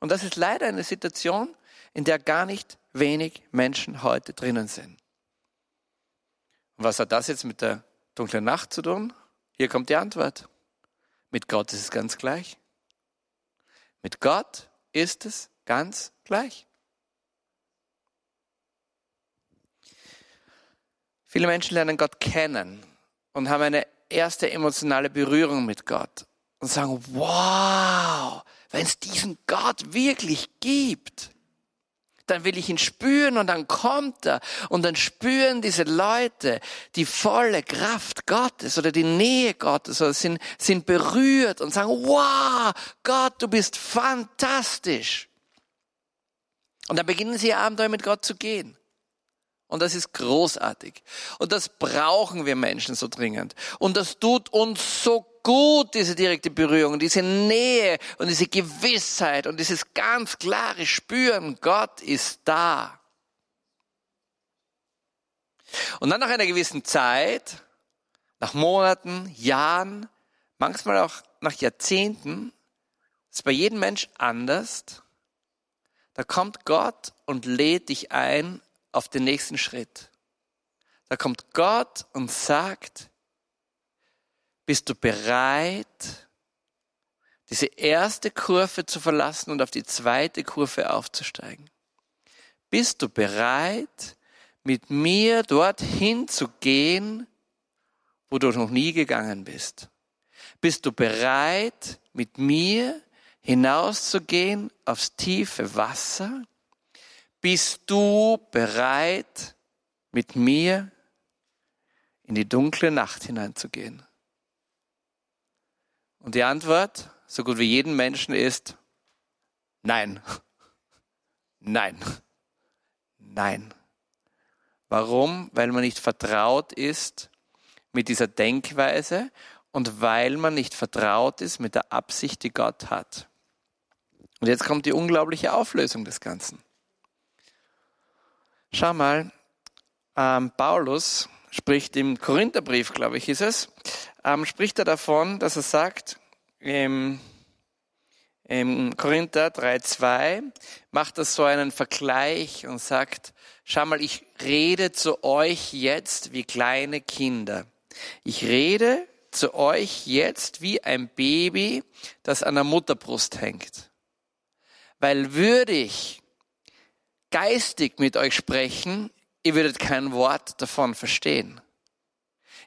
Und 0.00 0.10
das 0.10 0.24
ist 0.24 0.36
leider 0.36 0.66
eine 0.66 0.82
Situation, 0.82 1.54
in 1.92 2.04
der 2.04 2.18
gar 2.18 2.46
nicht 2.46 2.78
wenig 2.94 3.42
Menschen 3.50 4.02
heute 4.02 4.32
drinnen 4.32 4.66
sind. 4.66 4.98
Und 6.76 6.84
was 6.84 6.98
hat 6.98 7.12
das 7.12 7.26
jetzt 7.26 7.44
mit 7.44 7.60
der 7.60 7.84
dunklen 8.14 8.44
Nacht 8.44 8.72
zu 8.72 8.80
tun? 8.80 9.12
Hier 9.58 9.68
kommt 9.68 9.90
die 9.90 9.96
Antwort. 9.96 10.48
Mit 11.30 11.48
Gott 11.48 11.72
ist 11.74 11.80
es 11.80 11.90
ganz 11.90 12.16
gleich. 12.16 12.56
Mit 14.02 14.20
Gott 14.20 14.70
ist 14.92 15.26
es 15.26 15.50
ganz 15.66 16.12
gleich. 16.24 16.66
Viele 21.26 21.46
Menschen 21.46 21.74
lernen 21.74 21.98
Gott 21.98 22.20
kennen 22.20 22.87
und 23.38 23.48
haben 23.48 23.62
eine 23.62 23.86
erste 24.08 24.50
emotionale 24.50 25.08
Berührung 25.08 25.64
mit 25.64 25.86
Gott 25.86 26.26
und 26.58 26.68
sagen, 26.68 27.00
wow, 27.12 28.42
wenn 28.70 28.82
es 28.82 28.98
diesen 28.98 29.38
Gott 29.46 29.94
wirklich 29.94 30.50
gibt, 30.60 31.30
dann 32.26 32.44
will 32.44 32.58
ich 32.58 32.68
ihn 32.68 32.78
spüren 32.78 33.38
und 33.38 33.46
dann 33.46 33.68
kommt 33.68 34.26
er 34.26 34.40
und 34.68 34.82
dann 34.82 34.96
spüren 34.96 35.62
diese 35.62 35.84
Leute 35.84 36.60
die 36.96 37.06
volle 37.06 37.62
Kraft 37.62 38.26
Gottes 38.26 38.76
oder 38.76 38.92
die 38.92 39.04
Nähe 39.04 39.54
Gottes 39.54 40.02
oder 40.02 40.12
sind, 40.12 40.38
sind 40.58 40.84
berührt 40.84 41.60
und 41.60 41.72
sagen, 41.72 41.90
wow, 41.90 42.72
Gott, 43.04 43.40
du 43.40 43.48
bist 43.48 43.76
fantastisch. 43.76 45.28
Und 46.88 46.98
dann 46.98 47.06
beginnen 47.06 47.38
sie 47.38 47.48
ihr 47.48 47.58
Abenteuer 47.58 47.88
mit 47.88 48.02
Gott 48.02 48.24
zu 48.24 48.34
gehen. 48.34 48.76
Und 49.68 49.80
das 49.80 49.94
ist 49.94 50.12
großartig. 50.14 51.02
Und 51.38 51.52
das 51.52 51.68
brauchen 51.68 52.46
wir 52.46 52.56
Menschen 52.56 52.94
so 52.94 53.06
dringend. 53.06 53.54
Und 53.78 53.96
das 53.96 54.18
tut 54.18 54.48
uns 54.48 55.04
so 55.04 55.26
gut, 55.42 55.94
diese 55.94 56.14
direkte 56.14 56.50
Berührung, 56.50 56.98
diese 56.98 57.22
Nähe 57.22 57.98
und 58.16 58.28
diese 58.28 58.46
Gewissheit 58.46 59.46
und 59.46 59.60
dieses 59.60 59.92
ganz 59.94 60.38
klare 60.38 60.86
Spüren, 60.86 61.58
Gott 61.60 62.00
ist 62.00 62.40
da. 62.44 62.98
Und 66.00 66.08
dann 66.10 66.20
nach 66.20 66.30
einer 66.30 66.46
gewissen 66.46 66.82
Zeit, 66.84 67.62
nach 68.40 68.54
Monaten, 68.54 69.32
Jahren, 69.36 70.08
manchmal 70.56 70.98
auch 70.98 71.14
nach 71.40 71.54
Jahrzehnten, 71.54 72.52
ist 73.30 73.44
bei 73.44 73.50
jedem 73.50 73.78
Mensch 73.78 74.08
anders, 74.16 75.02
da 76.14 76.24
kommt 76.24 76.64
Gott 76.64 77.12
und 77.26 77.44
lädt 77.44 77.90
dich 77.90 78.12
ein, 78.12 78.60
auf 78.92 79.08
den 79.08 79.24
nächsten 79.24 79.58
Schritt. 79.58 80.10
Da 81.08 81.16
kommt 81.16 81.52
Gott 81.52 82.06
und 82.12 82.30
sagt, 82.30 83.10
bist 84.66 84.88
du 84.88 84.94
bereit, 84.94 86.28
diese 87.50 87.66
erste 87.66 88.30
Kurve 88.30 88.84
zu 88.84 89.00
verlassen 89.00 89.50
und 89.50 89.62
auf 89.62 89.70
die 89.70 89.84
zweite 89.84 90.44
Kurve 90.44 90.90
aufzusteigen? 90.90 91.70
Bist 92.68 93.00
du 93.00 93.08
bereit, 93.08 94.16
mit 94.62 94.90
mir 94.90 95.42
dorthin 95.42 96.28
zu 96.28 96.48
gehen, 96.60 97.26
wo 98.28 98.38
du 98.38 98.50
noch 98.50 98.68
nie 98.68 98.92
gegangen 98.92 99.44
bist? 99.44 99.88
Bist 100.60 100.84
du 100.84 100.92
bereit, 100.92 101.98
mit 102.12 102.36
mir 102.36 103.00
hinauszugehen 103.40 104.70
aufs 104.84 105.16
tiefe 105.16 105.74
Wasser? 105.74 106.42
Bist 107.40 107.82
du 107.86 108.38
bereit, 108.50 109.56
mit 110.10 110.34
mir 110.34 110.90
in 112.24 112.34
die 112.34 112.48
dunkle 112.48 112.90
Nacht 112.90 113.24
hineinzugehen? 113.24 114.02
Und 116.18 116.34
die 116.34 116.42
Antwort, 116.42 117.10
so 117.26 117.44
gut 117.44 117.58
wie 117.58 117.64
jeden 117.64 117.94
Menschen, 117.94 118.34
ist 118.34 118.76
nein. 119.82 120.20
Nein. 121.60 121.98
Nein. 123.18 123.74
Warum? 124.88 125.50
Weil 125.52 125.68
man 125.72 125.82
nicht 125.82 125.98
vertraut 125.98 126.72
ist 126.72 127.30
mit 127.92 128.08
dieser 128.08 128.28
Denkweise 128.28 129.30
und 129.72 130.00
weil 130.00 130.36
man 130.36 130.54
nicht 130.54 130.74
vertraut 130.74 131.40
ist 131.40 131.58
mit 131.58 131.74
der 131.74 131.92
Absicht, 131.92 132.42
die 132.42 132.52
Gott 132.52 132.90
hat. 132.90 133.28
Und 134.40 134.48
jetzt 134.48 134.64
kommt 134.64 134.86
die 134.86 134.92
unglaubliche 134.92 135.52
Auflösung 135.52 136.04
des 136.04 136.20
Ganzen. 136.20 136.62
Schau 138.70 138.92
mal, 138.92 139.32
ähm, 140.14 140.52
Paulus 140.54 141.30
spricht 141.50 141.96
im 141.96 142.18
Korintherbrief, 142.18 142.92
glaube 142.92 143.16
ich, 143.16 143.28
ist 143.30 143.40
es, 143.40 143.72
ähm, 144.24 144.44
spricht 144.44 144.78
er 144.78 144.84
davon, 144.84 145.38
dass 145.38 145.56
er 145.56 145.62
sagt, 145.62 146.20
im, 146.60 147.18
im 148.44 148.94
Korinther 148.94 149.48
3,2 149.48 150.42
macht 150.90 151.16
er 151.16 151.24
so 151.24 151.44
einen 151.44 151.72
Vergleich 151.72 152.66
und 152.66 152.78
sagt, 152.78 153.32
schau 153.64 153.86
mal, 153.86 154.02
ich 154.02 154.26
rede 154.42 154.92
zu 154.92 155.24
euch 155.24 155.72
jetzt 155.72 156.34
wie 156.34 156.44
kleine 156.44 157.00
Kinder. 157.00 157.66
Ich 158.22 158.44
rede 158.44 159.08
zu 159.30 159.54
euch 159.54 160.06
jetzt 160.06 160.60
wie 160.60 160.84
ein 160.84 161.08
Baby, 161.08 161.82
das 162.22 162.42
an 162.42 162.54
der 162.54 162.64
Mutterbrust 162.64 163.40
hängt. 163.40 163.90
Weil 164.98 165.32
würde 165.32 165.72
ich 165.72 166.20
geistig 167.30 167.98
mit 167.98 168.16
euch 168.16 168.34
sprechen, 168.34 169.10
ihr 169.42 169.54
würdet 169.54 169.78
kein 169.78 170.12
Wort 170.12 170.60
davon 170.60 170.94
verstehen. 170.94 171.60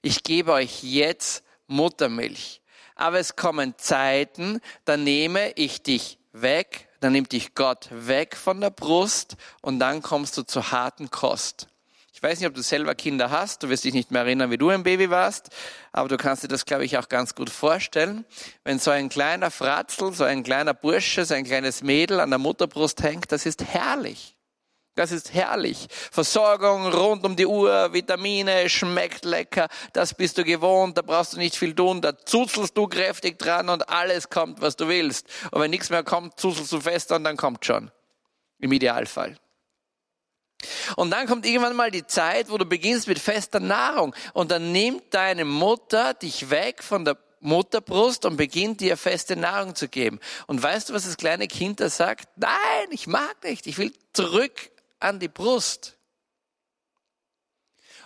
Ich 0.02 0.24
gebe 0.24 0.52
euch 0.52 0.84
jetzt 0.84 1.44
Muttermilch. 1.68 2.62
Aber 2.96 3.20
es 3.20 3.36
kommen 3.36 3.76
Zeiten, 3.78 4.60
da 4.86 4.98
nehme 4.98 5.52
ich 5.54 5.82
dich 5.82 6.20
weg, 6.34 6.90
dann 7.00 7.14
nimmt 7.14 7.32
dich 7.32 7.56
Gott 7.56 7.88
weg 7.92 8.36
von 8.36 8.62
der 8.62 8.70
Brust 8.70 9.38
und 9.62 9.80
dann 9.80 10.02
kommst 10.02 10.38
du 10.38 10.44
zur 10.44 10.72
harten 10.72 11.10
Kost. 11.10 11.68
Ich 12.14 12.22
weiß 12.22 12.40
nicht, 12.40 12.48
ob 12.48 12.54
du 12.54 12.62
selber 12.62 12.94
Kinder 12.94 13.32
hast, 13.32 13.64
du 13.64 13.70
wirst 13.70 13.84
dich 13.84 13.96
nicht 13.96 14.12
mehr 14.12 14.22
erinnern, 14.22 14.52
wie 14.52 14.58
du 14.60 14.70
ein 14.70 14.84
Baby 14.84 15.10
warst, 15.10 15.50
aber 15.92 16.10
du 16.10 16.18
kannst 16.18 16.44
dir 16.44 16.48
das, 16.48 16.66
glaube 16.66 16.86
ich, 16.86 17.00
auch 17.00 17.10
ganz 17.10 17.34
gut 17.34 17.50
vorstellen. 17.50 18.26
Wenn 18.64 18.78
so 18.78 18.92
ein 18.92 19.10
kleiner 19.10 19.50
Fratzel, 19.50 20.14
so 20.14 20.24
ein 20.24 20.44
kleiner 20.44 20.76
Bursche, 20.76 21.26
so 21.26 21.34
ein 21.34 21.46
kleines 21.46 21.82
Mädel 21.82 22.20
an 22.20 22.30
der 22.30 22.38
Mutterbrust 22.38 23.02
hängt, 23.02 23.32
das 23.32 23.48
ist 23.48 23.64
herrlich. 23.64 24.36
Das 24.96 25.14
ist 25.14 25.34
herrlich. 25.34 25.88
Versorgung 26.12 26.92
rund 26.92 27.24
um 27.24 27.38
die 27.38 27.46
Uhr, 27.46 27.94
Vitamine, 27.94 28.68
schmeckt 28.68 29.24
lecker, 29.24 29.70
das 29.94 30.14
bist 30.14 30.38
du 30.38 30.44
gewohnt, 30.44 30.98
da 30.98 31.02
brauchst 31.02 31.34
du 31.34 31.38
nicht 31.38 31.56
viel 31.56 31.74
tun, 31.74 32.02
da 32.02 32.18
zuzelst 32.18 32.78
du 32.78 32.88
kräftig 32.88 33.40
dran 33.40 33.70
und 33.70 33.88
alles 33.88 34.30
kommt, 34.30 34.62
was 34.62 34.76
du 34.76 34.90
willst. 34.90 35.28
Und 35.52 35.62
wenn 35.62 35.72
nichts 35.72 35.90
mehr 35.90 36.04
kommt, 36.04 36.38
zuzelst 36.40 36.74
du 36.74 36.82
fester 36.82 37.16
und 37.16 37.24
dann 37.24 37.38
kommt 37.38 37.66
schon. 37.66 37.90
Im 38.60 38.72
Idealfall. 38.74 39.38
Und 40.98 41.10
dann 41.10 41.26
kommt 41.26 41.46
irgendwann 41.46 41.76
mal 41.76 41.90
die 41.90 42.06
Zeit, 42.06 42.50
wo 42.50 42.58
du 42.58 42.66
beginnst 42.66 43.08
mit 43.08 43.18
fester 43.18 43.60
Nahrung 43.60 44.14
und 44.34 44.52
dann 44.52 44.72
nimmt 44.74 45.14
deine 45.14 45.46
Mutter 45.46 46.14
dich 46.14 46.50
weg 46.50 46.84
von 46.84 47.06
der 47.06 47.18
Mutterbrust 47.40 48.26
und 48.26 48.38
beginnt 48.38 48.82
dir 48.82 48.98
feste 48.98 49.36
Nahrung 49.36 49.74
zu 49.74 49.88
geben. 49.88 50.20
Und 50.46 50.62
weißt 50.62 50.90
du, 50.90 50.94
was 50.94 51.06
das 51.06 51.18
kleine 51.18 51.48
Kind 51.48 51.80
da 51.80 51.90
sagt? 51.90 52.28
Nein, 52.36 52.52
ich 52.92 53.08
mag 53.08 53.44
nicht, 53.44 53.66
ich 53.66 53.80
will 53.80 53.94
zurück 54.14 54.72
an 55.02 55.20
die 55.20 55.28
Brust. 55.28 55.98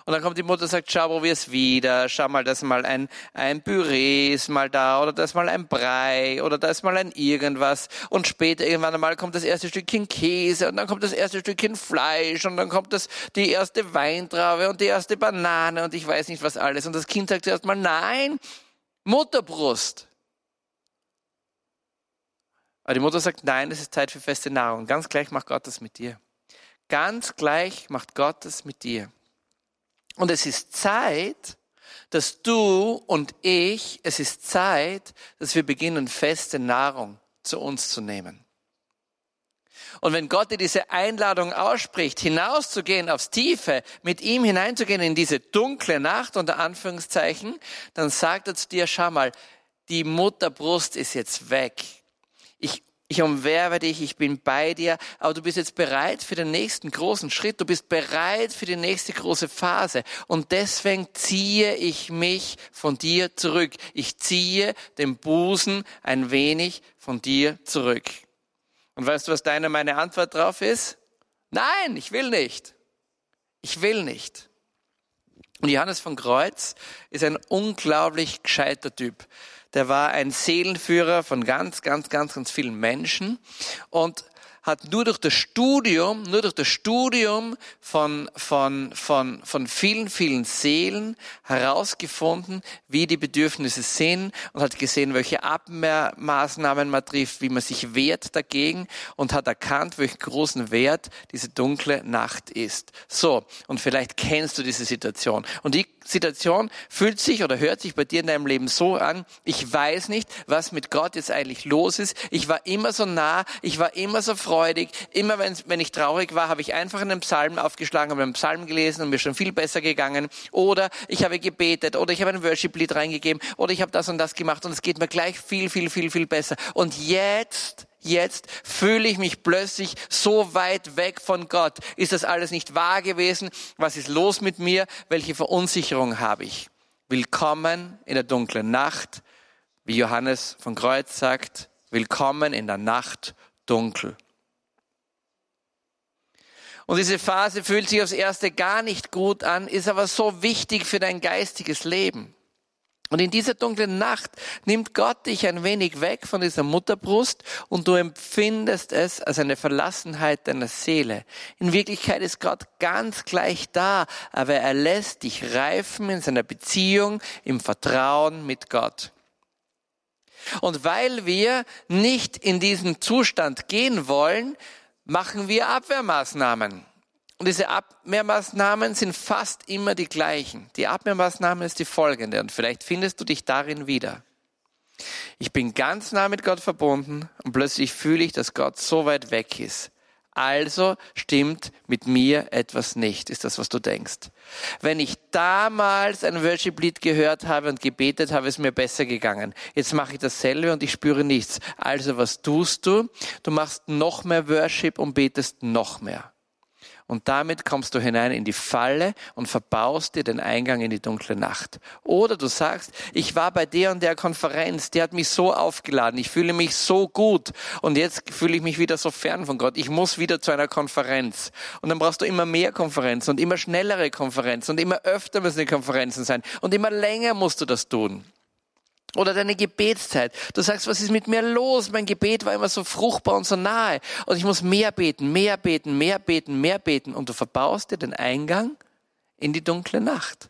Und 0.08 0.14
dann 0.14 0.22
kommt 0.22 0.38
die 0.38 0.44
Mutter 0.44 0.64
und 0.64 0.70
sagt, 0.70 0.92
schau, 0.92 1.08
probier's 1.08 1.50
wieder, 1.50 2.08
schau 2.10 2.28
mal, 2.30 2.44
das 2.44 2.62
mal 2.62 2.86
ein, 2.86 3.10
ein 3.34 3.64
Püree 3.64 4.32
ist 4.32 4.50
mal 4.50 4.70
da, 4.70 5.02
oder 5.02 5.12
das 5.12 5.34
mal 5.34 5.50
ein 5.50 5.68
Brei, 5.68 6.44
oder 6.44 6.60
da 6.60 6.68
ist 6.68 6.84
mal 6.84 6.96
ein 6.96 7.12
irgendwas. 7.12 7.90
Und 8.12 8.28
später 8.28 8.68
irgendwann 8.68 8.94
einmal 8.94 9.16
kommt 9.16 9.34
das 9.34 9.44
erste 9.44 9.68
Stückchen 9.68 10.08
Käse, 10.08 10.70
und 10.70 10.75
dann 10.75 10.86
kommt 10.86 11.02
das 11.02 11.12
erste 11.12 11.40
Stückchen 11.40 11.75
Fleisch, 11.75 12.46
und 12.46 12.56
dann 12.56 12.70
kommt 12.70 12.94
das, 12.94 13.10
die 13.36 13.50
erste 13.50 13.96
Weintraube 13.96 14.70
und 14.70 14.80
die 14.80 14.86
erste 14.86 15.18
Banane, 15.18 15.84
und 15.84 15.96
ich 15.96 16.06
weiß 16.06 16.28
nicht 16.28 16.44
was 16.44 16.56
alles. 16.56 16.86
Und 16.86 16.94
das 16.94 17.08
Kind 17.08 17.30
sagt 17.30 17.46
zuerst 17.46 17.66
mal, 17.66 17.75
nein, 17.75 18.38
Mutterbrust. 19.06 20.08
Aber 22.84 22.94
die 22.94 23.00
Mutter 23.00 23.20
sagt, 23.20 23.44
nein, 23.44 23.72
es 23.72 23.82
ist 23.82 23.92
Zeit 23.92 24.12
für 24.12 24.20
feste 24.20 24.52
Nahrung. 24.52 24.86
Ganz 24.86 25.10
gleich 25.10 25.32
macht 25.32 25.48
Gott 25.48 25.66
das 25.66 25.82
mit 25.82 25.98
dir. 25.98 26.20
Ganz 26.88 27.36
gleich 27.36 27.89
macht 27.89 28.15
Gott 28.15 28.46
das 28.46 28.65
mit 28.65 28.84
dir. 28.84 29.12
Und 30.15 30.32
es 30.32 30.46
ist 30.46 30.74
Zeit, 30.74 31.58
dass 32.10 32.42
du 32.42 33.04
und 33.08 33.36
ich, 33.42 34.00
es 34.04 34.20
ist 34.20 34.48
Zeit, 34.48 35.13
dass 35.39 35.56
wir 35.56 35.63
beginnen, 35.63 36.08
feste 36.08 36.60
Nahrung 36.60 37.20
zu 37.44 37.60
uns 37.60 37.89
zu 37.89 38.01
nehmen. 38.01 38.46
Und 40.02 40.13
wenn 40.13 40.30
Gott 40.30 40.52
dir 40.52 40.58
diese 40.58 40.91
Einladung 40.91 41.54
ausspricht, 41.54 42.19
hinauszugehen 42.19 43.10
aufs 43.10 43.30
Tiefe, 43.30 43.82
mit 44.04 44.21
ihm 44.21 44.43
hineinzugehen 44.43 45.02
in 45.02 45.15
diese 45.15 45.39
dunkle 45.39 46.00
Nacht 46.00 46.38
unter 46.38 46.60
Anführungszeichen, 46.60 47.60
dann 47.93 48.10
sagt 48.10 48.48
er 48.48 48.56
zu 48.56 48.67
dir, 48.67 48.88
schau 48.88 49.12
mal, 49.12 49.32
die 49.89 50.04
Mutterbrust 50.04 50.95
ist 50.95 51.13
jetzt 51.13 51.50
weg. 51.50 51.84
Ich 53.08 53.22
umwerbe 53.22 53.78
dich, 53.78 54.02
ich 54.02 54.15
bin 54.15 54.39
bei 54.41 54.74
dir, 54.74 54.98
aber 55.20 55.36
du 55.36 55.44
bist 55.44 55.58
jetzt 55.58 55.76
bereit 55.76 56.24
für 56.24 56.34
den 56.34 56.50
nächsten 56.50 56.89
großen 56.89 57.30
Schritt, 57.30 57.62
du 57.62 57.65
bist 57.65 57.88
bereit 57.88 58.52
für 58.52 58.65
die 58.65 58.76
nächste 58.76 59.13
große 59.13 59.48
Phase 59.48 60.04
und 60.26 60.52
deswegen 60.52 61.08
ziehe 61.13 61.76
ich 61.76 62.10
mich 62.10 62.58
von 62.72 62.98
dir 62.98 63.36
zurück. 63.36 63.74
Ich 63.94 64.18
ziehe 64.18 64.74
den 64.98 65.18
Busen 65.18 65.84
ein 66.02 66.32
wenig 66.32 66.82
von 66.98 67.22
dir 67.22 67.60
zurück. 67.63 68.10
Und 68.96 69.06
weißt 69.06 69.28
du, 69.28 69.34
was 69.34 69.44
deine 69.44 69.70
meine 69.70 69.98
Antwort 69.98 70.34
drauf 70.34 70.62
ist? 70.62 70.98
Nein, 71.52 71.96
ich 71.98 72.12
will 72.12 72.32
nicht. 72.32 72.74
Ich 73.62 73.82
will 73.82 74.04
nicht. 74.04 74.50
Und 75.62 75.70
Johannes 75.70 76.00
von 76.00 76.15
Kreuz 76.15 76.76
ist 77.12 77.24
ein 77.24 77.38
unglaublich 77.50 78.41
gescheiter 78.41 78.96
Typ 78.96 79.28
der 79.76 79.88
war 79.90 80.10
ein 80.10 80.32
Seelenführer 80.32 81.22
von 81.22 81.44
ganz, 81.44 81.82
ganz, 81.82 82.10
ganz, 82.10 82.34
ganz 82.34 82.50
vielen 82.50 82.80
Menschen. 82.80 83.38
Und 83.90 84.26
hat 84.65 84.91
nur 84.91 85.06
durch 85.06 85.19
das 85.19 85.34
Studium, 85.34 86.23
nur 86.23 86.41
durch 86.41 86.56
das 86.56 86.67
Studium 86.67 87.56
von, 87.80 88.30
von, 88.36 88.91
von, 88.95 89.39
von 89.43 89.67
vielen, 89.67 90.10
vielen 90.10 90.43
Seelen 90.43 91.15
herausgefunden, 91.43 92.62
wie 92.88 93.06
die 93.06 93.17
Bedürfnisse 93.17 93.84
sind 93.84 94.34
und 94.54 94.63
hat 94.63 94.80
gesehen, 94.80 95.13
welche 95.13 95.43
Abwehrmaßnahmen 95.43 96.89
man 96.89 97.06
trifft, 97.06 97.41
wie 97.41 97.49
man 97.49 97.62
sich 97.62 97.93
wehrt 97.93 98.36
dagegen 98.36 98.88
und 99.15 99.34
hat 99.34 99.45
erkannt, 99.45 99.99
welchen 99.99 100.17
großen 100.17 100.71
Wert 100.71 101.10
diese 101.32 101.49
dunkle 101.49 102.04
Nacht 102.04 102.49
ist. 102.49 102.91
So. 103.08 103.45
Und 103.67 103.80
vielleicht 103.80 104.17
kennst 104.17 104.58
du 104.58 104.63
diese 104.63 104.86
Situation. 104.86 105.45
Und 105.62 105.75
die 105.75 105.86
Situation 106.04 106.71
fühlt 106.89 107.19
sich 107.19 107.43
oder 107.43 107.60
hört 107.60 107.82
sich 107.82 107.93
bei 107.93 108.06
dir 108.06 108.21
in 108.21 108.28
deinem 108.28 108.47
Leben 108.47 108.67
so 108.67 108.95
an, 108.95 109.25
ich 109.43 109.71
weiß 109.71 110.10
nicht, 110.10 110.30
was 110.47 110.71
mit 110.71 110.89
Gott 110.89 111.15
jetzt 111.15 111.32
eigentlich 111.32 111.65
los 111.65 111.99
ist. 111.99 112.15
Ich 112.32 112.47
war 112.47 112.65
immer 112.65 112.93
so 112.93 113.06
nah, 113.06 113.43
ich 113.62 113.78
war 113.78 113.95
immer 113.95 114.21
so 114.21 114.36
freudig. 114.56 114.89
Immer 115.12 115.38
wenn, 115.38 115.54
wenn 115.65 115.82
ich 115.82 115.91
traurig 115.91 116.34
war, 116.34 116.48
habe 116.48 116.62
ich 116.62 116.74
einfach 116.74 117.02
einen 117.02 117.20
Psalm 117.20 117.60
aufgeschlagen, 117.60 118.12
habe 118.12 118.24
einen 118.24 118.34
Psalm 118.34 118.65
gelesen 118.65 119.02
und 119.02 119.10
mir 119.10 119.20
schon 119.20 119.36
viel 119.36 119.52
besser 119.52 119.82
gegangen. 119.82 120.30
Oder 120.52 120.89
ich 121.10 121.26
habe 121.26 121.39
gebetet 121.39 121.98
oder 121.98 122.13
ich 122.13 122.22
habe 122.22 122.32
ein 122.32 122.41
Worship-Lied 122.41 122.96
reingegeben 122.96 123.41
oder 123.58 123.74
ich 123.74 123.82
habe 123.82 123.91
das 123.91 124.08
und 124.08 124.18
das 124.18 124.34
gemacht 124.34 124.65
und 124.65 124.72
es 124.72 124.82
geht 124.82 124.98
mir 124.98 125.10
gleich 125.10 125.38
viel, 125.38 125.70
viel, 125.70 125.89
viel, 125.89 126.10
viel 126.10 126.26
besser. 126.26 126.56
Und 126.74 126.98
jetzt 126.98 127.86
jetzt 128.00 128.48
fühle 128.63 129.10
ich 129.10 129.18
mich 129.18 129.44
plötzlich 129.44 129.96
so 130.10 130.54
weit 130.54 130.96
weg 130.96 131.20
von 131.20 131.50
Gott. 131.50 131.80
Ist 131.98 132.13
das 132.13 132.24
alles 132.24 132.52
nicht 132.52 132.76
wahr 132.76 133.02
gewesen? 133.02 133.50
Was 133.78 133.98
ist 133.98 134.08
los 134.08 134.39
mit 134.39 134.60
mir? 134.60 134.86
Welche 135.10 135.36
Verunsicherung 135.36 136.20
habe 136.20 136.46
ich? 136.46 136.70
Willkommen 137.10 138.00
in 138.06 138.13
der 138.13 138.24
dunklen 138.24 138.72
Nacht, 138.72 139.22
wie 139.84 139.98
Johannes 139.98 140.56
von 140.60 140.76
Kreuz 140.76 141.18
sagt, 141.20 141.70
willkommen 141.89 142.54
in 142.54 142.68
der 142.68 142.78
Nacht 142.78 143.36
dunkel. 143.65 144.15
Und 146.86 146.98
diese 146.98 147.17
Phase 147.17 147.63
fühlt 147.63 147.89
sich 147.89 148.02
aufs 148.02 148.12
erste 148.12 148.52
gar 148.52 148.82
nicht 148.82 149.12
gut 149.12 149.43
an, 149.43 149.67
ist 149.67 149.88
aber 149.88 150.08
so 150.08 150.43
wichtig 150.43 150.86
für 150.86 151.00
dein 151.00 151.19
geistiges 151.19 151.84
Leben. 151.84 152.36
Und 153.12 153.21
in 153.21 153.30
dieser 153.30 153.54
dunklen 153.54 154.00
Nacht 154.00 154.32
nimmt 154.65 154.95
Gott 154.95 155.28
dich 155.28 155.48
ein 155.48 155.63
wenig 155.63 156.02
weg 156.02 156.26
von 156.26 156.41
dieser 156.41 156.63
Mutterbrust 156.63 157.43
und 157.69 157.88
du 157.88 157.93
empfindest 157.93 158.91
es 158.91 159.21
als 159.21 159.38
eine 159.38 159.56
Verlassenheit 159.56 160.48
deiner 160.48 160.67
Seele. 160.67 161.24
In 161.60 161.71
Wirklichkeit 161.71 162.24
ist 162.24 162.39
Gott 162.39 162.63
ganz 162.80 163.24
gleich 163.26 163.69
da, 163.71 164.08
aber 164.32 164.56
er 164.56 164.74
lässt 164.74 165.21
dich 165.21 165.54
reifen 165.54 166.10
in 166.10 166.21
seiner 166.21 166.41
Beziehung, 166.41 167.21
im 167.43 167.60
Vertrauen 167.60 168.45
mit 168.48 168.71
Gott. 168.71 169.12
Und 170.62 170.84
weil 170.84 171.28
wir 171.28 171.63
nicht 171.88 172.38
in 172.38 172.60
diesen 172.60 173.02
Zustand 173.02 173.67
gehen 173.67 174.08
wollen, 174.08 174.58
machen 175.06 175.48
wir 175.48 175.70
Abwehrmaßnahmen. 175.70 176.86
Und 177.38 177.48
diese 177.48 177.70
Abwehrmaßnahmen 177.70 178.96
sind 178.96 179.15
fast 179.15 179.70
immer 179.70 179.94
die 179.96 180.08
gleichen. 180.08 180.70
Die 180.78 180.88
Abwehrmaßnahme 180.88 181.65
ist 181.65 181.80
die 181.80 181.86
folgende 181.86 182.39
und 182.39 182.52
vielleicht 182.52 182.84
findest 182.84 183.20
du 183.20 183.26
dich 183.26 183.46
darin 183.46 183.88
wieder. 183.88 184.24
Ich 185.38 185.52
bin 185.52 185.74
ganz 185.74 186.13
nah 186.13 186.30
mit 186.30 186.44
Gott 186.44 186.62
verbunden 186.62 187.30
und 187.44 187.52
plötzlich 187.52 187.91
fühle 187.91 188.24
ich, 188.24 188.32
dass 188.32 188.54
Gott 188.54 188.80
so 188.80 189.06
weit 189.06 189.32
weg 189.32 189.60
ist. 189.60 189.91
Also 190.36 190.95
stimmt 191.15 191.71
mit 191.88 192.08
mir 192.08 192.52
etwas 192.52 192.98
nicht, 192.98 193.30
ist 193.30 193.45
das, 193.45 193.58
was 193.58 193.69
du 193.69 193.80
denkst. 193.80 194.32
Wenn 194.82 195.00
ich 195.00 195.15
damals 195.32 196.26
ein 196.26 196.43
Worship-Lied 196.43 197.00
gehört 197.02 197.48
habe 197.48 197.69
und 197.69 197.80
gebetet 197.80 198.34
habe, 198.34 198.50
ist 198.50 198.60
mir 198.60 198.74
besser 198.74 199.06
gegangen. 199.06 199.54
Jetzt 199.76 199.93
mache 199.93 200.13
ich 200.13 200.19
dasselbe 200.19 200.74
und 200.74 200.84
ich 200.84 200.91
spüre 200.91 201.24
nichts. 201.24 201.60
Also 201.78 202.17
was 202.17 202.41
tust 202.41 202.86
du? 202.86 203.10
Du 203.43 203.52
machst 203.52 203.88
noch 203.88 204.26
mehr 204.26 204.50
Worship 204.50 205.00
und 205.00 205.13
betest 205.13 205.63
noch 205.63 206.02
mehr. 206.02 206.35
Und 207.08 207.28
damit 207.28 207.65
kommst 207.65 207.94
du 207.94 208.00
hinein 208.00 208.32
in 208.32 208.46
die 208.46 208.54
Falle 208.54 209.13
und 209.36 209.48
verbaust 209.48 210.15
dir 210.15 210.24
den 210.24 210.39
Eingang 210.39 210.82
in 210.82 210.89
die 210.89 211.00
dunkle 211.00 211.36
Nacht. 211.36 211.80
Oder 212.04 212.36
du 212.36 212.48
sagst, 212.48 212.91
ich 213.13 213.36
war 213.36 213.52
bei 213.52 213.68
der 213.68 213.91
und 213.91 214.02
der 214.02 214.15
Konferenz, 214.15 214.89
die 214.89 215.04
hat 215.04 215.13
mich 215.13 215.30
so 215.30 215.54
aufgeladen, 215.54 216.20
ich 216.20 216.30
fühle 216.30 216.54
mich 216.54 216.76
so 216.76 217.08
gut 217.08 217.52
und 217.82 217.96
jetzt 217.96 218.32
fühle 218.32 218.56
ich 218.56 218.63
mich 218.63 218.80
wieder 218.80 218.98
so 218.98 219.12
fern 219.12 219.46
von 219.46 219.60
Gott. 219.60 219.78
Ich 219.78 219.89
muss 219.89 220.18
wieder 220.18 220.41
zu 220.41 220.52
einer 220.52 220.68
Konferenz. 220.68 221.52
Und 221.82 221.89
dann 221.89 222.00
brauchst 222.00 222.22
du 222.22 222.26
immer 222.26 222.48
mehr 222.48 222.72
Konferenzen 222.72 223.32
und 223.32 223.39
immer 223.39 223.58
schnellere 223.58 224.10
Konferenzen 224.10 224.72
und 224.72 224.80
immer 224.80 225.02
öfter 225.04 225.41
müssen 225.41 225.60
die 225.60 225.65
Konferenzen 225.65 226.24
sein 226.24 226.41
und 226.62 226.74
immer 226.74 226.89
länger 226.89 227.36
musst 227.36 227.62
du 227.62 227.65
das 227.65 227.88
tun. 227.88 228.24
Oder 229.15 229.34
deine 229.34 229.56
Gebetszeit. 229.56 230.34
Du 230.54 230.62
sagst, 230.62 230.88
was 230.88 231.01
ist 231.01 231.12
mit 231.12 231.28
mir 231.28 231.41
los? 231.41 231.91
Mein 231.91 232.06
Gebet 232.06 232.45
war 232.45 232.54
immer 232.54 232.69
so 232.69 232.84
fruchtbar 232.84 233.36
und 233.36 233.45
so 233.45 233.56
nahe. 233.56 233.99
Und 234.25 234.38
ich 234.38 234.43
muss 234.43 234.62
mehr 234.62 234.91
beten, 234.91 235.32
mehr 235.32 235.58
beten, 235.58 235.97
mehr 235.97 236.19
beten, 236.19 236.60
mehr 236.62 236.80
beten. 236.80 237.13
Und 237.13 237.30
du 237.30 237.34
verbaust 237.34 237.91
dir 237.91 237.97
den 237.97 238.13
Eingang 238.13 238.75
in 239.38 239.54
die 239.54 239.63
dunkle 239.63 240.01
Nacht. 240.01 240.49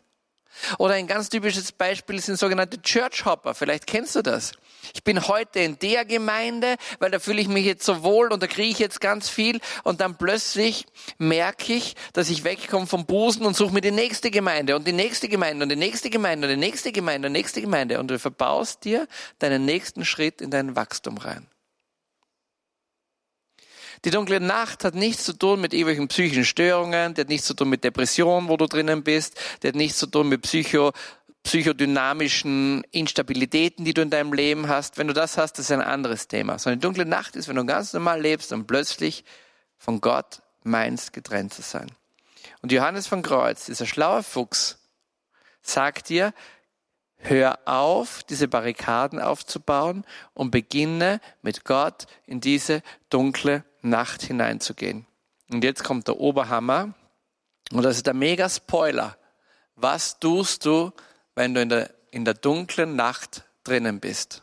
Oder 0.78 0.94
ein 0.94 1.06
ganz 1.06 1.28
typisches 1.28 1.72
Beispiel 1.72 2.20
sind 2.20 2.38
sogenannte 2.38 2.80
Church 2.82 3.24
Hopper. 3.24 3.54
Vielleicht 3.54 3.86
kennst 3.86 4.14
du 4.16 4.22
das. 4.22 4.52
Ich 4.94 5.02
bin 5.02 5.26
heute 5.26 5.60
in 5.60 5.78
der 5.78 6.04
Gemeinde, 6.04 6.76
weil 6.98 7.10
da 7.10 7.18
fühle 7.18 7.40
ich 7.40 7.48
mich 7.48 7.64
jetzt 7.64 7.84
so 7.84 8.02
wohl 8.02 8.32
und 8.32 8.42
da 8.42 8.46
kriege 8.46 8.68
ich 8.68 8.78
jetzt 8.78 9.00
ganz 9.00 9.28
viel 9.28 9.60
und 9.84 10.00
dann 10.00 10.16
plötzlich 10.16 10.86
merke 11.18 11.72
ich, 11.72 11.96
dass 12.12 12.30
ich 12.30 12.44
wegkomme 12.44 12.86
vom 12.86 13.06
Busen 13.06 13.44
und 13.46 13.56
suche 13.56 13.74
mir 13.74 13.80
die 13.80 13.90
nächste 13.90 14.30
Gemeinde 14.30 14.76
und 14.76 14.86
die 14.86 14.92
nächste 14.92 15.28
Gemeinde 15.28 15.64
und 15.64 15.70
die 15.70 15.76
nächste 15.76 16.10
Gemeinde 16.10 16.46
und 16.46 16.50
die 16.50 16.56
nächste 16.56 16.92
Gemeinde 16.92 17.28
und 17.28 17.34
die 17.34 17.40
nächste 17.40 17.60
Gemeinde 17.60 17.98
und 17.98 18.08
du 18.08 18.18
verbaust 18.18 18.84
dir 18.84 19.08
deinen 19.38 19.64
nächsten 19.64 20.04
Schritt 20.04 20.40
in 20.40 20.50
dein 20.50 20.76
Wachstum 20.76 21.18
rein. 21.18 21.46
Die 24.04 24.10
dunkle 24.10 24.40
Nacht 24.40 24.84
hat 24.84 24.94
nichts 24.94 25.24
zu 25.24 25.32
tun 25.32 25.60
mit 25.60 25.72
irgendwelchen 25.72 26.08
psychischen 26.08 26.44
Störungen, 26.44 27.14
die 27.14 27.22
hat 27.22 27.28
nichts 27.28 27.46
zu 27.46 27.54
tun 27.54 27.68
mit 27.68 27.84
Depressionen, 27.84 28.48
wo 28.48 28.56
du 28.56 28.66
drinnen 28.66 29.02
bist, 29.02 29.38
die 29.62 29.68
hat 29.68 29.74
nichts 29.74 29.98
zu 29.98 30.06
tun 30.06 30.28
mit 30.28 30.42
Psycho, 30.42 30.92
psychodynamischen 31.42 32.82
Instabilitäten, 32.90 33.84
die 33.84 33.94
du 33.94 34.02
in 34.02 34.10
deinem 34.10 34.32
Leben 34.32 34.68
hast. 34.68 34.98
Wenn 34.98 35.06
du 35.06 35.14
das 35.14 35.38
hast, 35.38 35.54
das 35.54 35.66
ist 35.66 35.72
ein 35.72 35.80
anderes 35.80 36.26
Thema. 36.26 36.58
Sondern 36.58 36.80
die 36.80 36.82
dunkle 36.82 37.06
Nacht 37.06 37.36
ist, 37.36 37.48
wenn 37.48 37.56
du 37.56 37.64
ganz 37.64 37.92
normal 37.92 38.20
lebst 38.20 38.52
und 38.52 38.66
plötzlich 38.66 39.24
von 39.78 40.00
Gott 40.00 40.42
meinst, 40.64 41.12
getrennt 41.12 41.54
zu 41.54 41.62
sein. 41.62 41.86
Und 42.62 42.72
Johannes 42.72 43.06
von 43.06 43.22
Kreuz, 43.22 43.66
dieser 43.66 43.86
schlaue 43.86 44.24
Fuchs, 44.24 44.78
sagt 45.62 46.08
dir, 46.08 46.34
hör 47.18 47.60
auf, 47.64 48.22
diese 48.24 48.48
Barrikaden 48.48 49.20
aufzubauen 49.20 50.04
und 50.34 50.50
beginne 50.50 51.20
mit 51.42 51.64
Gott 51.64 52.06
in 52.26 52.40
diese 52.40 52.82
dunkle 53.08 53.64
Nacht 53.88 54.22
hineinzugehen. 54.22 55.06
Und 55.50 55.64
jetzt 55.64 55.84
kommt 55.84 56.08
der 56.08 56.18
Oberhammer. 56.18 56.94
Und 57.72 57.82
das 57.82 57.96
ist 57.96 58.06
der 58.06 58.14
mega 58.14 58.48
Spoiler. 58.48 59.16
Was 59.74 60.18
tust 60.18 60.64
du, 60.64 60.92
wenn 61.34 61.54
du 61.54 61.60
in 61.60 61.68
der, 61.68 61.90
in 62.10 62.24
der 62.24 62.34
dunklen 62.34 62.96
Nacht 62.96 63.44
drinnen 63.64 64.00
bist? 64.00 64.42